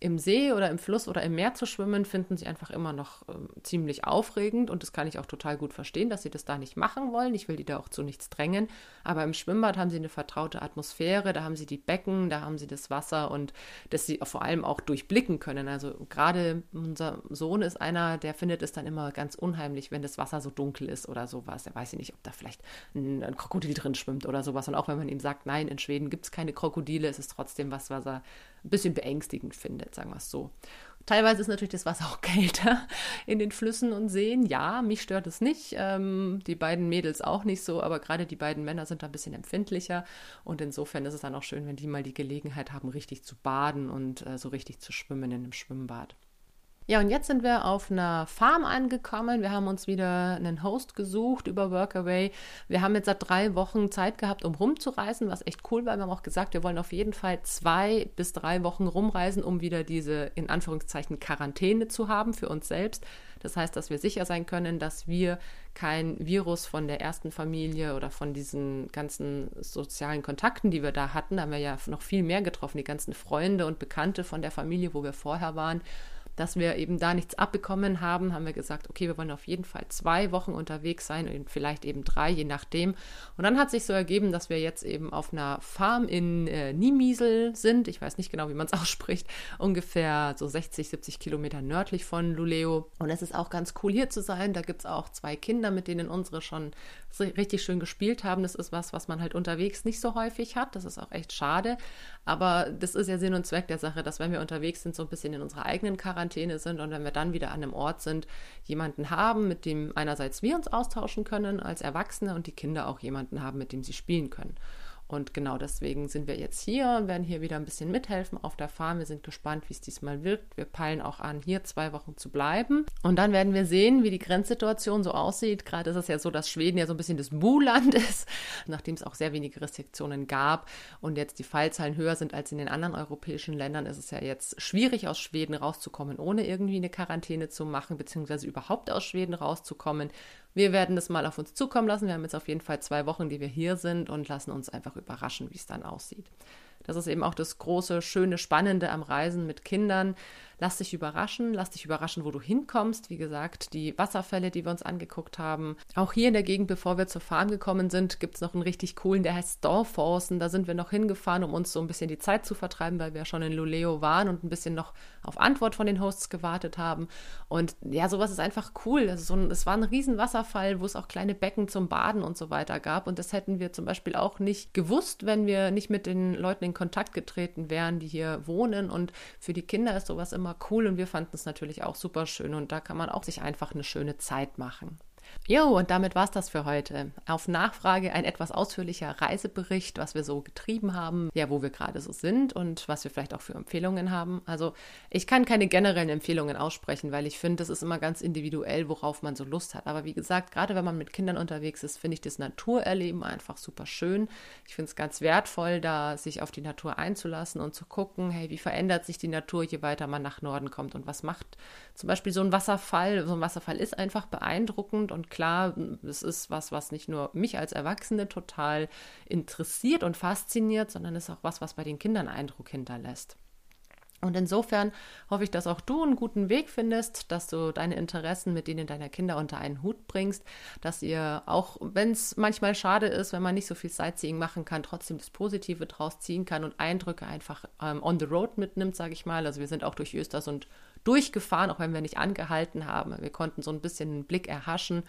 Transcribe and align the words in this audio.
im 0.00 0.18
See 0.18 0.52
oder 0.52 0.70
im 0.70 0.78
Fluss 0.78 1.08
oder 1.08 1.22
im 1.22 1.34
Meer 1.34 1.54
zu 1.54 1.66
schwimmen, 1.66 2.04
finden 2.04 2.36
sie 2.36 2.46
einfach 2.46 2.70
immer 2.70 2.92
noch 2.92 3.22
äh, 3.28 3.32
ziemlich 3.62 4.04
aufregend 4.04 4.70
und 4.70 4.82
das 4.82 4.92
kann 4.92 5.08
ich 5.08 5.18
auch 5.18 5.26
total 5.26 5.56
gut 5.56 5.72
verstehen, 5.72 6.08
dass 6.08 6.22
sie 6.22 6.30
das 6.30 6.44
da 6.44 6.58
nicht 6.58 6.76
machen 6.76 7.12
wollen. 7.12 7.34
Ich 7.34 7.48
will 7.48 7.56
die 7.56 7.64
da 7.64 7.78
auch 7.78 7.88
zu 7.88 8.02
nichts 8.02 8.30
drängen. 8.30 8.68
Aber 9.02 9.24
im 9.24 9.34
Schwimmbad 9.34 9.76
haben 9.76 9.90
sie 9.90 9.96
eine 9.96 10.08
vertraute 10.08 10.62
Atmosphäre, 10.62 11.32
da 11.32 11.42
haben 11.42 11.56
sie 11.56 11.66
die 11.66 11.78
Becken, 11.78 12.30
da 12.30 12.42
haben 12.42 12.58
sie 12.58 12.66
das 12.66 12.90
Wasser 12.90 13.30
und 13.30 13.52
das 13.90 14.06
sie 14.06 14.20
vor 14.22 14.42
allem 14.42 14.64
auch 14.64 14.80
durchblicken 14.80 15.40
können. 15.40 15.68
Also 15.68 16.06
gerade 16.08 16.62
unser 16.72 17.22
Sohn 17.30 17.62
ist 17.62 17.80
einer, 17.80 18.18
der 18.18 18.34
findet 18.34 18.62
es 18.62 18.72
dann 18.72 18.86
immer 18.86 19.10
ganz 19.12 19.34
unheimlich, 19.34 19.90
wenn 19.90 20.02
das 20.02 20.18
Wasser 20.18 20.40
so 20.40 20.50
dunkel 20.50 20.88
ist 20.88 21.08
oder 21.08 21.26
sowas. 21.26 21.66
Er 21.66 21.74
weiß 21.74 21.92
ja 21.92 21.98
nicht, 21.98 22.14
ob 22.14 22.22
da 22.22 22.30
vielleicht 22.30 22.62
ein, 22.94 23.24
ein 23.24 23.36
Krokodil 23.36 23.74
drin 23.74 23.94
schwimmt 23.94 24.26
oder 24.26 24.42
sowas. 24.42 24.68
Und 24.68 24.74
auch 24.74 24.88
wenn 24.88 24.98
man 24.98 25.08
ihm 25.08 25.20
sagt, 25.20 25.46
nein, 25.46 25.68
in 25.68 25.78
Schweden 25.78 26.10
gibt 26.10 26.26
es 26.26 26.30
keine 26.30 26.52
Krokodile, 26.52 27.08
ist 27.08 27.18
es 27.18 27.28
trotzdem 27.28 27.70
was, 27.70 27.90
was 27.90 28.06
er 28.06 28.22
ein 28.64 28.70
bisschen 28.70 28.94
beängstigend 28.94 29.54
findet, 29.54 29.94
sagen 29.94 30.10
wir 30.10 30.16
es 30.16 30.30
so. 30.30 30.50
Teilweise 31.08 31.40
ist 31.40 31.48
natürlich 31.48 31.70
das 31.70 31.86
Wasser 31.86 32.04
auch 32.04 32.20
kälter 32.22 32.86
in 33.26 33.38
den 33.38 33.50
Flüssen 33.50 33.94
und 33.94 34.10
Seen. 34.10 34.44
Ja, 34.44 34.82
mich 34.82 35.00
stört 35.00 35.26
es 35.26 35.40
nicht. 35.40 35.74
Ähm, 35.78 36.40
die 36.46 36.54
beiden 36.54 36.90
Mädels 36.90 37.22
auch 37.22 37.44
nicht 37.44 37.64
so, 37.64 37.82
aber 37.82 37.98
gerade 37.98 38.26
die 38.26 38.36
beiden 38.36 38.62
Männer 38.62 38.84
sind 38.84 39.02
da 39.02 39.06
ein 39.06 39.12
bisschen 39.12 39.32
empfindlicher. 39.32 40.04
Und 40.44 40.60
insofern 40.60 41.06
ist 41.06 41.14
es 41.14 41.22
dann 41.22 41.34
auch 41.34 41.42
schön, 41.42 41.66
wenn 41.66 41.76
die 41.76 41.86
mal 41.86 42.02
die 42.02 42.12
Gelegenheit 42.12 42.72
haben, 42.72 42.90
richtig 42.90 43.24
zu 43.24 43.36
baden 43.36 43.88
und 43.88 44.26
äh, 44.26 44.36
so 44.36 44.50
richtig 44.50 44.80
zu 44.80 44.92
schwimmen 44.92 45.30
in 45.30 45.44
einem 45.44 45.52
Schwimmbad. 45.54 46.14
Ja, 46.90 47.00
und 47.00 47.10
jetzt 47.10 47.26
sind 47.26 47.42
wir 47.42 47.66
auf 47.66 47.90
einer 47.90 48.26
Farm 48.26 48.64
angekommen. 48.64 49.42
Wir 49.42 49.50
haben 49.50 49.66
uns 49.66 49.86
wieder 49.86 50.36
einen 50.36 50.62
Host 50.62 50.96
gesucht 50.96 51.46
über 51.46 51.70
Workaway. 51.70 52.32
Wir 52.66 52.80
haben 52.80 52.94
jetzt 52.94 53.04
seit 53.04 53.28
drei 53.28 53.54
Wochen 53.54 53.92
Zeit 53.92 54.16
gehabt, 54.16 54.42
um 54.42 54.54
rumzureisen, 54.54 55.28
was 55.28 55.46
echt 55.46 55.60
cool 55.70 55.84
war. 55.84 55.98
Wir 55.98 56.04
haben 56.04 56.10
auch 56.10 56.22
gesagt, 56.22 56.54
wir 56.54 56.62
wollen 56.62 56.78
auf 56.78 56.94
jeden 56.94 57.12
Fall 57.12 57.42
zwei 57.42 58.08
bis 58.16 58.32
drei 58.32 58.62
Wochen 58.62 58.86
rumreisen, 58.86 59.44
um 59.44 59.60
wieder 59.60 59.84
diese 59.84 60.32
in 60.34 60.48
Anführungszeichen 60.48 61.20
Quarantäne 61.20 61.88
zu 61.88 62.08
haben 62.08 62.32
für 62.32 62.48
uns 62.48 62.68
selbst. 62.68 63.04
Das 63.40 63.54
heißt, 63.54 63.76
dass 63.76 63.90
wir 63.90 63.98
sicher 63.98 64.24
sein 64.24 64.46
können, 64.46 64.78
dass 64.78 65.06
wir 65.06 65.38
kein 65.74 66.16
Virus 66.18 66.66
von 66.66 66.88
der 66.88 67.00
ersten 67.02 67.30
Familie 67.30 67.94
oder 67.94 68.10
von 68.10 68.32
diesen 68.32 68.88
ganzen 68.92 69.50
sozialen 69.60 70.22
Kontakten, 70.22 70.70
die 70.70 70.82
wir 70.82 70.90
da 70.90 71.14
hatten, 71.14 71.36
da 71.36 71.42
haben 71.42 71.52
wir 71.52 71.58
ja 71.58 71.76
noch 71.86 72.02
viel 72.02 72.22
mehr 72.22 72.42
getroffen, 72.42 72.78
die 72.78 72.84
ganzen 72.84 73.12
Freunde 73.12 73.66
und 73.66 73.78
Bekannte 73.78 74.24
von 74.24 74.42
der 74.42 74.50
Familie, 74.50 74.94
wo 74.94 75.04
wir 75.04 75.12
vorher 75.12 75.54
waren 75.54 75.82
dass 76.38 76.56
wir 76.56 76.76
eben 76.76 76.98
da 76.98 77.14
nichts 77.14 77.36
abbekommen 77.36 78.00
haben, 78.00 78.32
haben 78.32 78.46
wir 78.46 78.52
gesagt, 78.52 78.88
okay, 78.88 79.06
wir 79.06 79.18
wollen 79.18 79.30
auf 79.30 79.46
jeden 79.46 79.64
Fall 79.64 79.84
zwei 79.88 80.32
Wochen 80.32 80.52
unterwegs 80.52 81.06
sein 81.06 81.28
und 81.28 81.50
vielleicht 81.50 81.84
eben 81.84 82.04
drei, 82.04 82.30
je 82.30 82.44
nachdem. 82.44 82.94
Und 83.36 83.44
dann 83.44 83.58
hat 83.58 83.70
sich 83.70 83.84
so 83.84 83.92
ergeben, 83.92 84.32
dass 84.32 84.48
wir 84.48 84.60
jetzt 84.60 84.82
eben 84.82 85.12
auf 85.12 85.32
einer 85.32 85.58
Farm 85.60 86.06
in 86.06 86.46
äh, 86.46 86.72
Niemiesel 86.72 87.54
sind. 87.54 87.88
Ich 87.88 88.00
weiß 88.00 88.18
nicht 88.18 88.30
genau, 88.30 88.48
wie 88.48 88.54
man 88.54 88.66
es 88.66 88.72
ausspricht. 88.80 89.26
Ungefähr 89.58 90.34
so 90.38 90.46
60, 90.46 90.88
70 90.88 91.18
Kilometer 91.18 91.62
nördlich 91.62 92.04
von 92.04 92.34
Luleo. 92.34 92.90
Und 92.98 93.10
es 93.10 93.22
ist 93.22 93.34
auch 93.34 93.50
ganz 93.50 93.74
cool 93.82 93.92
hier 93.92 94.10
zu 94.10 94.22
sein. 94.22 94.52
Da 94.52 94.62
gibt 94.62 94.80
es 94.80 94.86
auch 94.86 95.08
zwei 95.08 95.36
Kinder, 95.36 95.70
mit 95.70 95.88
denen 95.88 96.08
unsere 96.08 96.40
schon 96.40 96.72
richtig 97.20 97.62
schön 97.62 97.80
gespielt 97.80 98.22
haben. 98.24 98.42
Das 98.42 98.54
ist 98.54 98.70
was, 98.70 98.92
was 98.92 99.08
man 99.08 99.20
halt 99.20 99.34
unterwegs 99.34 99.84
nicht 99.84 100.00
so 100.00 100.14
häufig 100.14 100.56
hat. 100.56 100.76
Das 100.76 100.84
ist 100.84 100.98
auch 100.98 101.10
echt 101.10 101.32
schade. 101.32 101.78
Aber 102.24 102.70
das 102.70 102.94
ist 102.94 103.08
ja 103.08 103.18
Sinn 103.18 103.34
und 103.34 103.46
Zweck 103.46 103.66
der 103.66 103.78
Sache, 103.78 104.02
dass 104.02 104.20
wenn 104.20 104.32
wir 104.32 104.40
unterwegs 104.40 104.82
sind, 104.82 104.94
so 104.94 105.02
ein 105.02 105.08
bisschen 105.08 105.32
in 105.32 105.42
unserer 105.42 105.66
eigenen 105.66 105.96
Quarantäne 105.96 106.27
sind 106.32 106.80
und 106.80 106.90
wenn 106.90 107.04
wir 107.04 107.10
dann 107.10 107.32
wieder 107.32 107.48
an 107.48 107.62
einem 107.62 107.72
Ort 107.72 108.02
sind, 108.02 108.26
jemanden 108.64 109.10
haben, 109.10 109.48
mit 109.48 109.64
dem 109.64 109.92
einerseits 109.94 110.42
wir 110.42 110.56
uns 110.56 110.68
austauschen 110.68 111.24
können 111.24 111.60
als 111.60 111.80
Erwachsene 111.80 112.34
und 112.34 112.46
die 112.46 112.52
Kinder 112.52 112.86
auch 112.88 113.00
jemanden 113.00 113.42
haben, 113.42 113.58
mit 113.58 113.72
dem 113.72 113.82
sie 113.82 113.92
spielen 113.92 114.30
können. 114.30 114.54
Und 115.08 115.32
genau 115.32 115.56
deswegen 115.56 116.08
sind 116.08 116.26
wir 116.26 116.38
jetzt 116.38 116.60
hier 116.60 116.98
und 117.00 117.08
werden 117.08 117.24
hier 117.24 117.40
wieder 117.40 117.56
ein 117.56 117.64
bisschen 117.64 117.90
mithelfen 117.90 118.38
auf 118.42 118.56
der 118.56 118.68
Farm. 118.68 118.98
Wir 118.98 119.06
sind 119.06 119.22
gespannt, 119.22 119.64
wie 119.68 119.72
es 119.72 119.80
diesmal 119.80 120.22
wirkt. 120.22 120.58
Wir 120.58 120.66
peilen 120.66 121.00
auch 121.00 121.18
an, 121.20 121.40
hier 121.42 121.64
zwei 121.64 121.94
Wochen 121.94 122.18
zu 122.18 122.30
bleiben. 122.30 122.84
Und 123.02 123.16
dann 123.16 123.32
werden 123.32 123.54
wir 123.54 123.64
sehen, 123.64 124.02
wie 124.02 124.10
die 124.10 124.18
Grenzsituation 124.18 125.02
so 125.02 125.12
aussieht. 125.12 125.64
Gerade 125.64 125.90
ist 125.90 125.96
es 125.96 126.08
ja 126.08 126.18
so, 126.18 126.30
dass 126.30 126.50
Schweden 126.50 126.76
ja 126.76 126.86
so 126.86 126.92
ein 126.92 126.98
bisschen 126.98 127.16
das 127.16 127.30
Buhland 127.30 127.94
ist, 127.94 128.28
nachdem 128.66 128.96
es 128.96 129.02
auch 129.02 129.14
sehr 129.14 129.32
wenige 129.32 129.62
Restriktionen 129.62 130.26
gab 130.26 130.68
und 131.00 131.16
jetzt 131.16 131.38
die 131.38 131.44
Fallzahlen 131.44 131.96
höher 131.96 132.14
sind 132.14 132.34
als 132.34 132.52
in 132.52 132.58
den 132.58 132.68
anderen 132.68 132.94
europäischen 132.94 133.54
Ländern, 133.54 133.86
ist 133.86 133.98
es 133.98 134.10
ja 134.10 134.22
jetzt 134.22 134.60
schwierig, 134.60 135.08
aus 135.08 135.18
Schweden 135.18 135.54
rauszukommen, 135.54 136.18
ohne 136.18 136.46
irgendwie 136.46 136.76
eine 136.76 136.90
Quarantäne 136.90 137.48
zu 137.48 137.64
machen, 137.64 137.96
beziehungsweise 137.96 138.46
überhaupt 138.46 138.90
aus 138.90 139.04
Schweden 139.04 139.32
rauszukommen. 139.32 140.10
Wir 140.54 140.72
werden 140.72 140.96
das 140.96 141.08
mal 141.08 141.26
auf 141.26 141.38
uns 141.38 141.54
zukommen 141.54 141.88
lassen. 141.88 142.06
Wir 142.06 142.14
haben 142.14 142.22
jetzt 142.22 142.34
auf 142.34 142.48
jeden 142.48 142.60
Fall 142.60 142.80
zwei 142.80 143.06
Wochen, 143.06 143.28
die 143.28 143.40
wir 143.40 143.48
hier 143.48 143.76
sind 143.76 144.10
und 144.10 144.28
lassen 144.28 144.50
uns 144.50 144.68
einfach 144.68 144.96
überraschen, 144.96 145.50
wie 145.50 145.56
es 145.56 145.66
dann 145.66 145.82
aussieht. 145.82 146.26
Das 146.84 146.96
ist 146.96 147.06
eben 147.06 147.22
auch 147.22 147.34
das 147.34 147.58
große, 147.58 148.00
schöne, 148.02 148.38
spannende 148.38 148.90
am 148.90 149.02
Reisen 149.02 149.46
mit 149.46 149.64
Kindern. 149.64 150.16
Lass 150.60 150.78
dich 150.78 150.92
überraschen, 150.92 151.54
lass 151.54 151.70
dich 151.70 151.84
überraschen, 151.84 152.24
wo 152.24 152.30
du 152.32 152.40
hinkommst. 152.40 153.10
Wie 153.10 153.16
gesagt, 153.16 153.72
die 153.72 153.96
Wasserfälle, 153.96 154.50
die 154.50 154.64
wir 154.64 154.72
uns 154.72 154.82
angeguckt 154.82 155.38
haben. 155.38 155.76
Auch 155.94 156.12
hier 156.12 156.28
in 156.28 156.34
der 156.34 156.42
Gegend, 156.42 156.66
bevor 156.66 156.98
wir 156.98 157.06
zur 157.06 157.20
Farm 157.20 157.48
gekommen 157.48 157.90
sind, 157.90 158.18
gibt 158.18 158.34
es 158.34 158.40
noch 158.40 158.54
einen 158.54 158.62
richtig 158.62 158.96
coolen, 158.96 159.22
der 159.22 159.34
heißt 159.34 159.58
Storforsen. 159.58 160.40
Da 160.40 160.48
sind 160.48 160.66
wir 160.66 160.74
noch 160.74 160.90
hingefahren, 160.90 161.44
um 161.44 161.54
uns 161.54 161.72
so 161.72 161.80
ein 161.80 161.86
bisschen 161.86 162.08
die 162.08 162.18
Zeit 162.18 162.44
zu 162.44 162.54
vertreiben, 162.54 162.98
weil 162.98 163.14
wir 163.14 163.24
schon 163.24 163.42
in 163.42 163.52
Luleo 163.52 164.00
waren 164.00 164.28
und 164.28 164.42
ein 164.42 164.48
bisschen 164.48 164.74
noch 164.74 164.94
auf 165.22 165.38
Antwort 165.38 165.76
von 165.76 165.86
den 165.86 166.00
Hosts 166.00 166.28
gewartet 166.28 166.76
haben. 166.76 167.08
Und 167.48 167.76
ja, 167.82 168.08
sowas 168.08 168.30
ist 168.30 168.40
einfach 168.40 168.72
cool. 168.84 169.08
Also 169.08 169.36
so 169.36 169.48
es 169.48 169.64
war 169.64 169.74
ein 169.74 169.84
riesen 169.84 170.18
Wasserfall, 170.18 170.80
wo 170.80 170.84
es 170.84 170.96
auch 170.96 171.06
kleine 171.06 171.34
Becken 171.34 171.68
zum 171.68 171.88
Baden 171.88 172.22
und 172.22 172.36
so 172.36 172.50
weiter 172.50 172.80
gab. 172.80 173.06
Und 173.06 173.18
das 173.18 173.32
hätten 173.32 173.60
wir 173.60 173.72
zum 173.72 173.84
Beispiel 173.84 174.16
auch 174.16 174.40
nicht 174.40 174.74
gewusst, 174.74 175.24
wenn 175.24 175.46
wir 175.46 175.70
nicht 175.70 175.88
mit 175.88 176.06
den 176.06 176.34
Leuten 176.34 176.64
in 176.64 176.74
Kontakt 176.74 177.12
getreten 177.12 177.70
wären, 177.70 178.00
die 178.00 178.08
hier 178.08 178.42
wohnen. 178.46 178.90
Und 178.90 179.12
für 179.38 179.52
die 179.52 179.62
Kinder 179.62 179.96
ist 179.96 180.08
sowas 180.08 180.32
immer 180.32 180.47
immer 180.48 180.56
cool 180.70 180.86
und 180.86 180.96
wir 180.96 181.06
fanden 181.06 181.30
es 181.34 181.44
natürlich 181.44 181.82
auch 181.82 181.94
super 181.94 182.26
schön 182.26 182.54
und 182.54 182.72
da 182.72 182.80
kann 182.80 182.96
man 182.96 183.10
auch 183.10 183.22
sich 183.22 183.42
einfach 183.42 183.72
eine 183.72 183.84
schöne 183.84 184.16
Zeit 184.16 184.58
machen. 184.58 184.98
Jo, 185.50 185.64
und 185.78 185.90
damit 185.90 186.14
war 186.14 186.24
es 186.24 186.30
das 186.30 186.50
für 186.50 186.66
heute. 186.66 187.10
Auf 187.26 187.48
Nachfrage 187.48 188.12
ein 188.12 188.24
etwas 188.24 188.52
ausführlicher 188.52 189.16
Reisebericht, 189.18 189.96
was 189.96 190.14
wir 190.14 190.22
so 190.22 190.42
getrieben 190.42 190.94
haben, 190.94 191.30
ja, 191.32 191.48
wo 191.48 191.62
wir 191.62 191.70
gerade 191.70 192.02
so 192.02 192.12
sind 192.12 192.52
und 192.52 192.86
was 192.86 193.04
wir 193.04 193.10
vielleicht 193.10 193.32
auch 193.32 193.40
für 193.40 193.54
Empfehlungen 193.54 194.10
haben. 194.10 194.42
Also 194.44 194.74
ich 195.08 195.26
kann 195.26 195.46
keine 195.46 195.66
generellen 195.66 196.10
Empfehlungen 196.10 196.56
aussprechen, 196.56 197.12
weil 197.12 197.26
ich 197.26 197.38
finde, 197.38 197.56
das 197.56 197.70
ist 197.70 197.82
immer 197.82 197.98
ganz 197.98 198.20
individuell, 198.20 198.90
worauf 198.90 199.22
man 199.22 199.36
so 199.36 199.44
Lust 199.44 199.74
hat. 199.74 199.86
Aber 199.86 200.04
wie 200.04 200.12
gesagt, 200.12 200.50
gerade 200.52 200.74
wenn 200.74 200.84
man 200.84 200.98
mit 200.98 201.14
Kindern 201.14 201.38
unterwegs 201.38 201.82
ist, 201.82 201.96
finde 201.96 202.16
ich 202.16 202.20
das 202.20 202.38
Naturerleben 202.38 203.22
einfach 203.22 203.56
super 203.56 203.86
schön. 203.86 204.28
Ich 204.66 204.74
finde 204.74 204.90
es 204.90 204.96
ganz 204.96 205.22
wertvoll, 205.22 205.80
da 205.80 206.18
sich 206.18 206.42
auf 206.42 206.50
die 206.50 206.60
Natur 206.60 206.98
einzulassen 206.98 207.62
und 207.62 207.74
zu 207.74 207.86
gucken, 207.86 208.30
hey, 208.30 208.50
wie 208.50 208.58
verändert 208.58 209.06
sich 209.06 209.16
die 209.16 209.28
Natur, 209.28 209.62
je 209.64 209.80
weiter 209.80 210.08
man 210.08 210.20
nach 210.20 210.42
Norden 210.42 210.70
kommt 210.70 210.94
und 210.94 211.06
was 211.06 211.22
macht 211.22 211.56
zum 211.98 212.06
Beispiel 212.06 212.32
so 212.32 212.40
ein 212.42 212.52
Wasserfall. 212.52 213.26
So 213.26 213.32
ein 213.32 213.40
Wasserfall 213.40 213.76
ist 213.76 213.98
einfach 213.98 214.26
beeindruckend 214.26 215.10
und 215.10 215.17
klar, 215.24 215.76
es 216.02 216.22
ist 216.22 216.50
was, 216.50 216.72
was 216.72 216.92
nicht 216.92 217.08
nur 217.08 217.30
mich 217.32 217.58
als 217.58 217.72
Erwachsene 217.72 218.28
total 218.28 218.88
interessiert 219.26 220.02
und 220.02 220.16
fasziniert, 220.16 220.90
sondern 220.90 221.16
es 221.16 221.24
ist 221.24 221.30
auch 221.30 221.42
was, 221.42 221.60
was 221.60 221.74
bei 221.74 221.84
den 221.84 221.98
Kindern 221.98 222.28
Eindruck 222.28 222.68
hinterlässt. 222.68 223.36
Und 224.20 224.36
insofern 224.36 224.90
hoffe 225.30 225.44
ich, 225.44 225.50
dass 225.50 225.68
auch 225.68 225.80
du 225.80 226.02
einen 226.02 226.16
guten 226.16 226.48
Weg 226.48 226.70
findest, 226.70 227.30
dass 227.30 227.46
du 227.46 227.70
deine 227.70 227.94
Interessen 227.94 228.52
mit 228.52 228.66
denen 228.66 228.88
deiner 228.88 229.08
Kinder 229.08 229.36
unter 229.36 229.58
einen 229.58 229.82
Hut 229.82 230.08
bringst, 230.08 230.42
dass 230.80 231.02
ihr 231.02 231.42
auch, 231.46 231.76
wenn 231.80 232.10
es 232.10 232.36
manchmal 232.36 232.74
schade 232.74 233.06
ist, 233.06 233.32
wenn 233.32 233.42
man 233.42 233.54
nicht 233.54 233.66
so 233.66 233.76
viel 233.76 233.90
Sightseeing 233.90 234.36
machen 234.36 234.64
kann, 234.64 234.82
trotzdem 234.82 235.18
das 235.18 235.30
Positive 235.30 235.86
draus 235.86 236.18
ziehen 236.18 236.44
kann 236.44 236.64
und 236.64 236.80
Eindrücke 236.80 237.26
einfach 237.26 237.64
ähm, 237.80 238.02
on 238.02 238.18
the 238.18 238.24
road 238.24 238.58
mitnimmt, 238.58 238.96
sage 238.96 239.12
ich 239.12 239.24
mal. 239.24 239.46
Also 239.46 239.60
wir 239.60 239.68
sind 239.68 239.84
auch 239.84 239.94
durch 239.94 240.14
Östersund 240.14 240.66
durchgefahren, 241.04 241.70
auch 241.70 241.78
wenn 241.78 241.94
wir 241.94 242.00
nicht 242.00 242.18
angehalten 242.18 242.86
haben. 242.86 243.14
Wir 243.20 243.30
konnten 243.30 243.62
so 243.62 243.70
ein 243.70 243.80
bisschen 243.80 244.10
einen 244.10 244.24
Blick 244.24 244.48
erhaschen. 244.48 245.02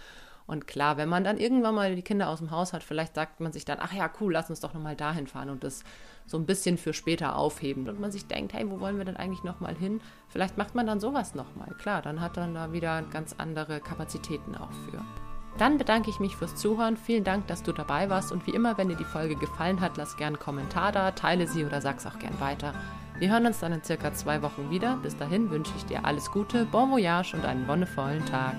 Und 0.47 0.65
klar, 0.65 0.97
wenn 0.97 1.09
man 1.09 1.23
dann 1.23 1.37
irgendwann 1.37 1.75
mal 1.75 1.95
die 1.95 2.01
Kinder 2.01 2.27
aus 2.27 2.39
dem 2.39 2.49
Haus 2.49 2.73
hat, 2.73 2.81
vielleicht 2.81 3.13
sagt 3.13 3.39
man 3.39 3.51
sich 3.51 3.65
dann, 3.65 3.77
ach 3.79 3.93
ja, 3.93 4.09
cool, 4.19 4.33
lass 4.33 4.49
uns 4.49 4.59
doch 4.59 4.73
nochmal 4.73 4.95
dahin 4.95 5.27
fahren 5.27 5.51
und 5.51 5.63
das 5.63 5.83
so 6.25 6.37
ein 6.37 6.47
bisschen 6.47 6.79
für 6.79 6.93
später 6.93 7.35
aufheben. 7.35 7.87
Und 7.87 7.99
man 7.99 8.11
sich 8.11 8.25
denkt, 8.25 8.53
hey, 8.53 8.67
wo 8.67 8.79
wollen 8.79 8.97
wir 8.97 9.05
denn 9.05 9.17
eigentlich 9.17 9.43
nochmal 9.43 9.75
hin? 9.75 10.01
Vielleicht 10.27 10.57
macht 10.57 10.73
man 10.73 10.87
dann 10.87 10.99
sowas 10.99 11.35
nochmal. 11.35 11.69
Klar, 11.77 12.01
dann 12.01 12.19
hat 12.19 12.35
man 12.37 12.55
da 12.55 12.73
wieder 12.73 13.03
ganz 13.03 13.35
andere 13.37 13.79
Kapazitäten 13.79 14.55
auch 14.55 14.71
für. 14.71 15.28
Dann 15.57 15.77
bedanke 15.77 16.09
ich 16.09 16.19
mich 16.19 16.37
fürs 16.37 16.55
Zuhören. 16.55 16.95
Vielen 16.95 17.23
Dank, 17.23 17.47
dass 17.47 17.63
du 17.63 17.73
dabei 17.73 18.09
warst. 18.09 18.31
Und 18.31 18.47
wie 18.47 18.51
immer, 18.51 18.77
wenn 18.77 18.89
dir 18.89 18.95
die 18.95 19.03
Folge 19.03 19.35
gefallen 19.35 19.81
hat, 19.81 19.97
lass 19.97 20.15
gerne 20.15 20.37
einen 20.37 20.43
Kommentar 20.43 20.91
da, 20.91 21.11
teile 21.11 21.47
sie 21.47 21.65
oder 21.65 21.81
sag's 21.81 22.05
auch 22.05 22.19
gern 22.19 22.39
weiter. 22.39 22.73
Wir 23.17 23.29
hören 23.29 23.45
uns 23.45 23.59
dann 23.59 23.73
in 23.73 23.83
circa 23.83 24.13
zwei 24.13 24.41
Wochen 24.41 24.69
wieder. 24.69 24.97
Bis 25.03 25.17
dahin 25.17 25.49
wünsche 25.49 25.73
ich 25.75 25.85
dir 25.85 26.05
alles 26.05 26.31
Gute, 26.31 26.65
bon 26.65 26.91
voyage 26.91 27.33
und 27.35 27.43
einen 27.43 27.67
wonnevollen 27.67 28.25
Tag. 28.25 28.55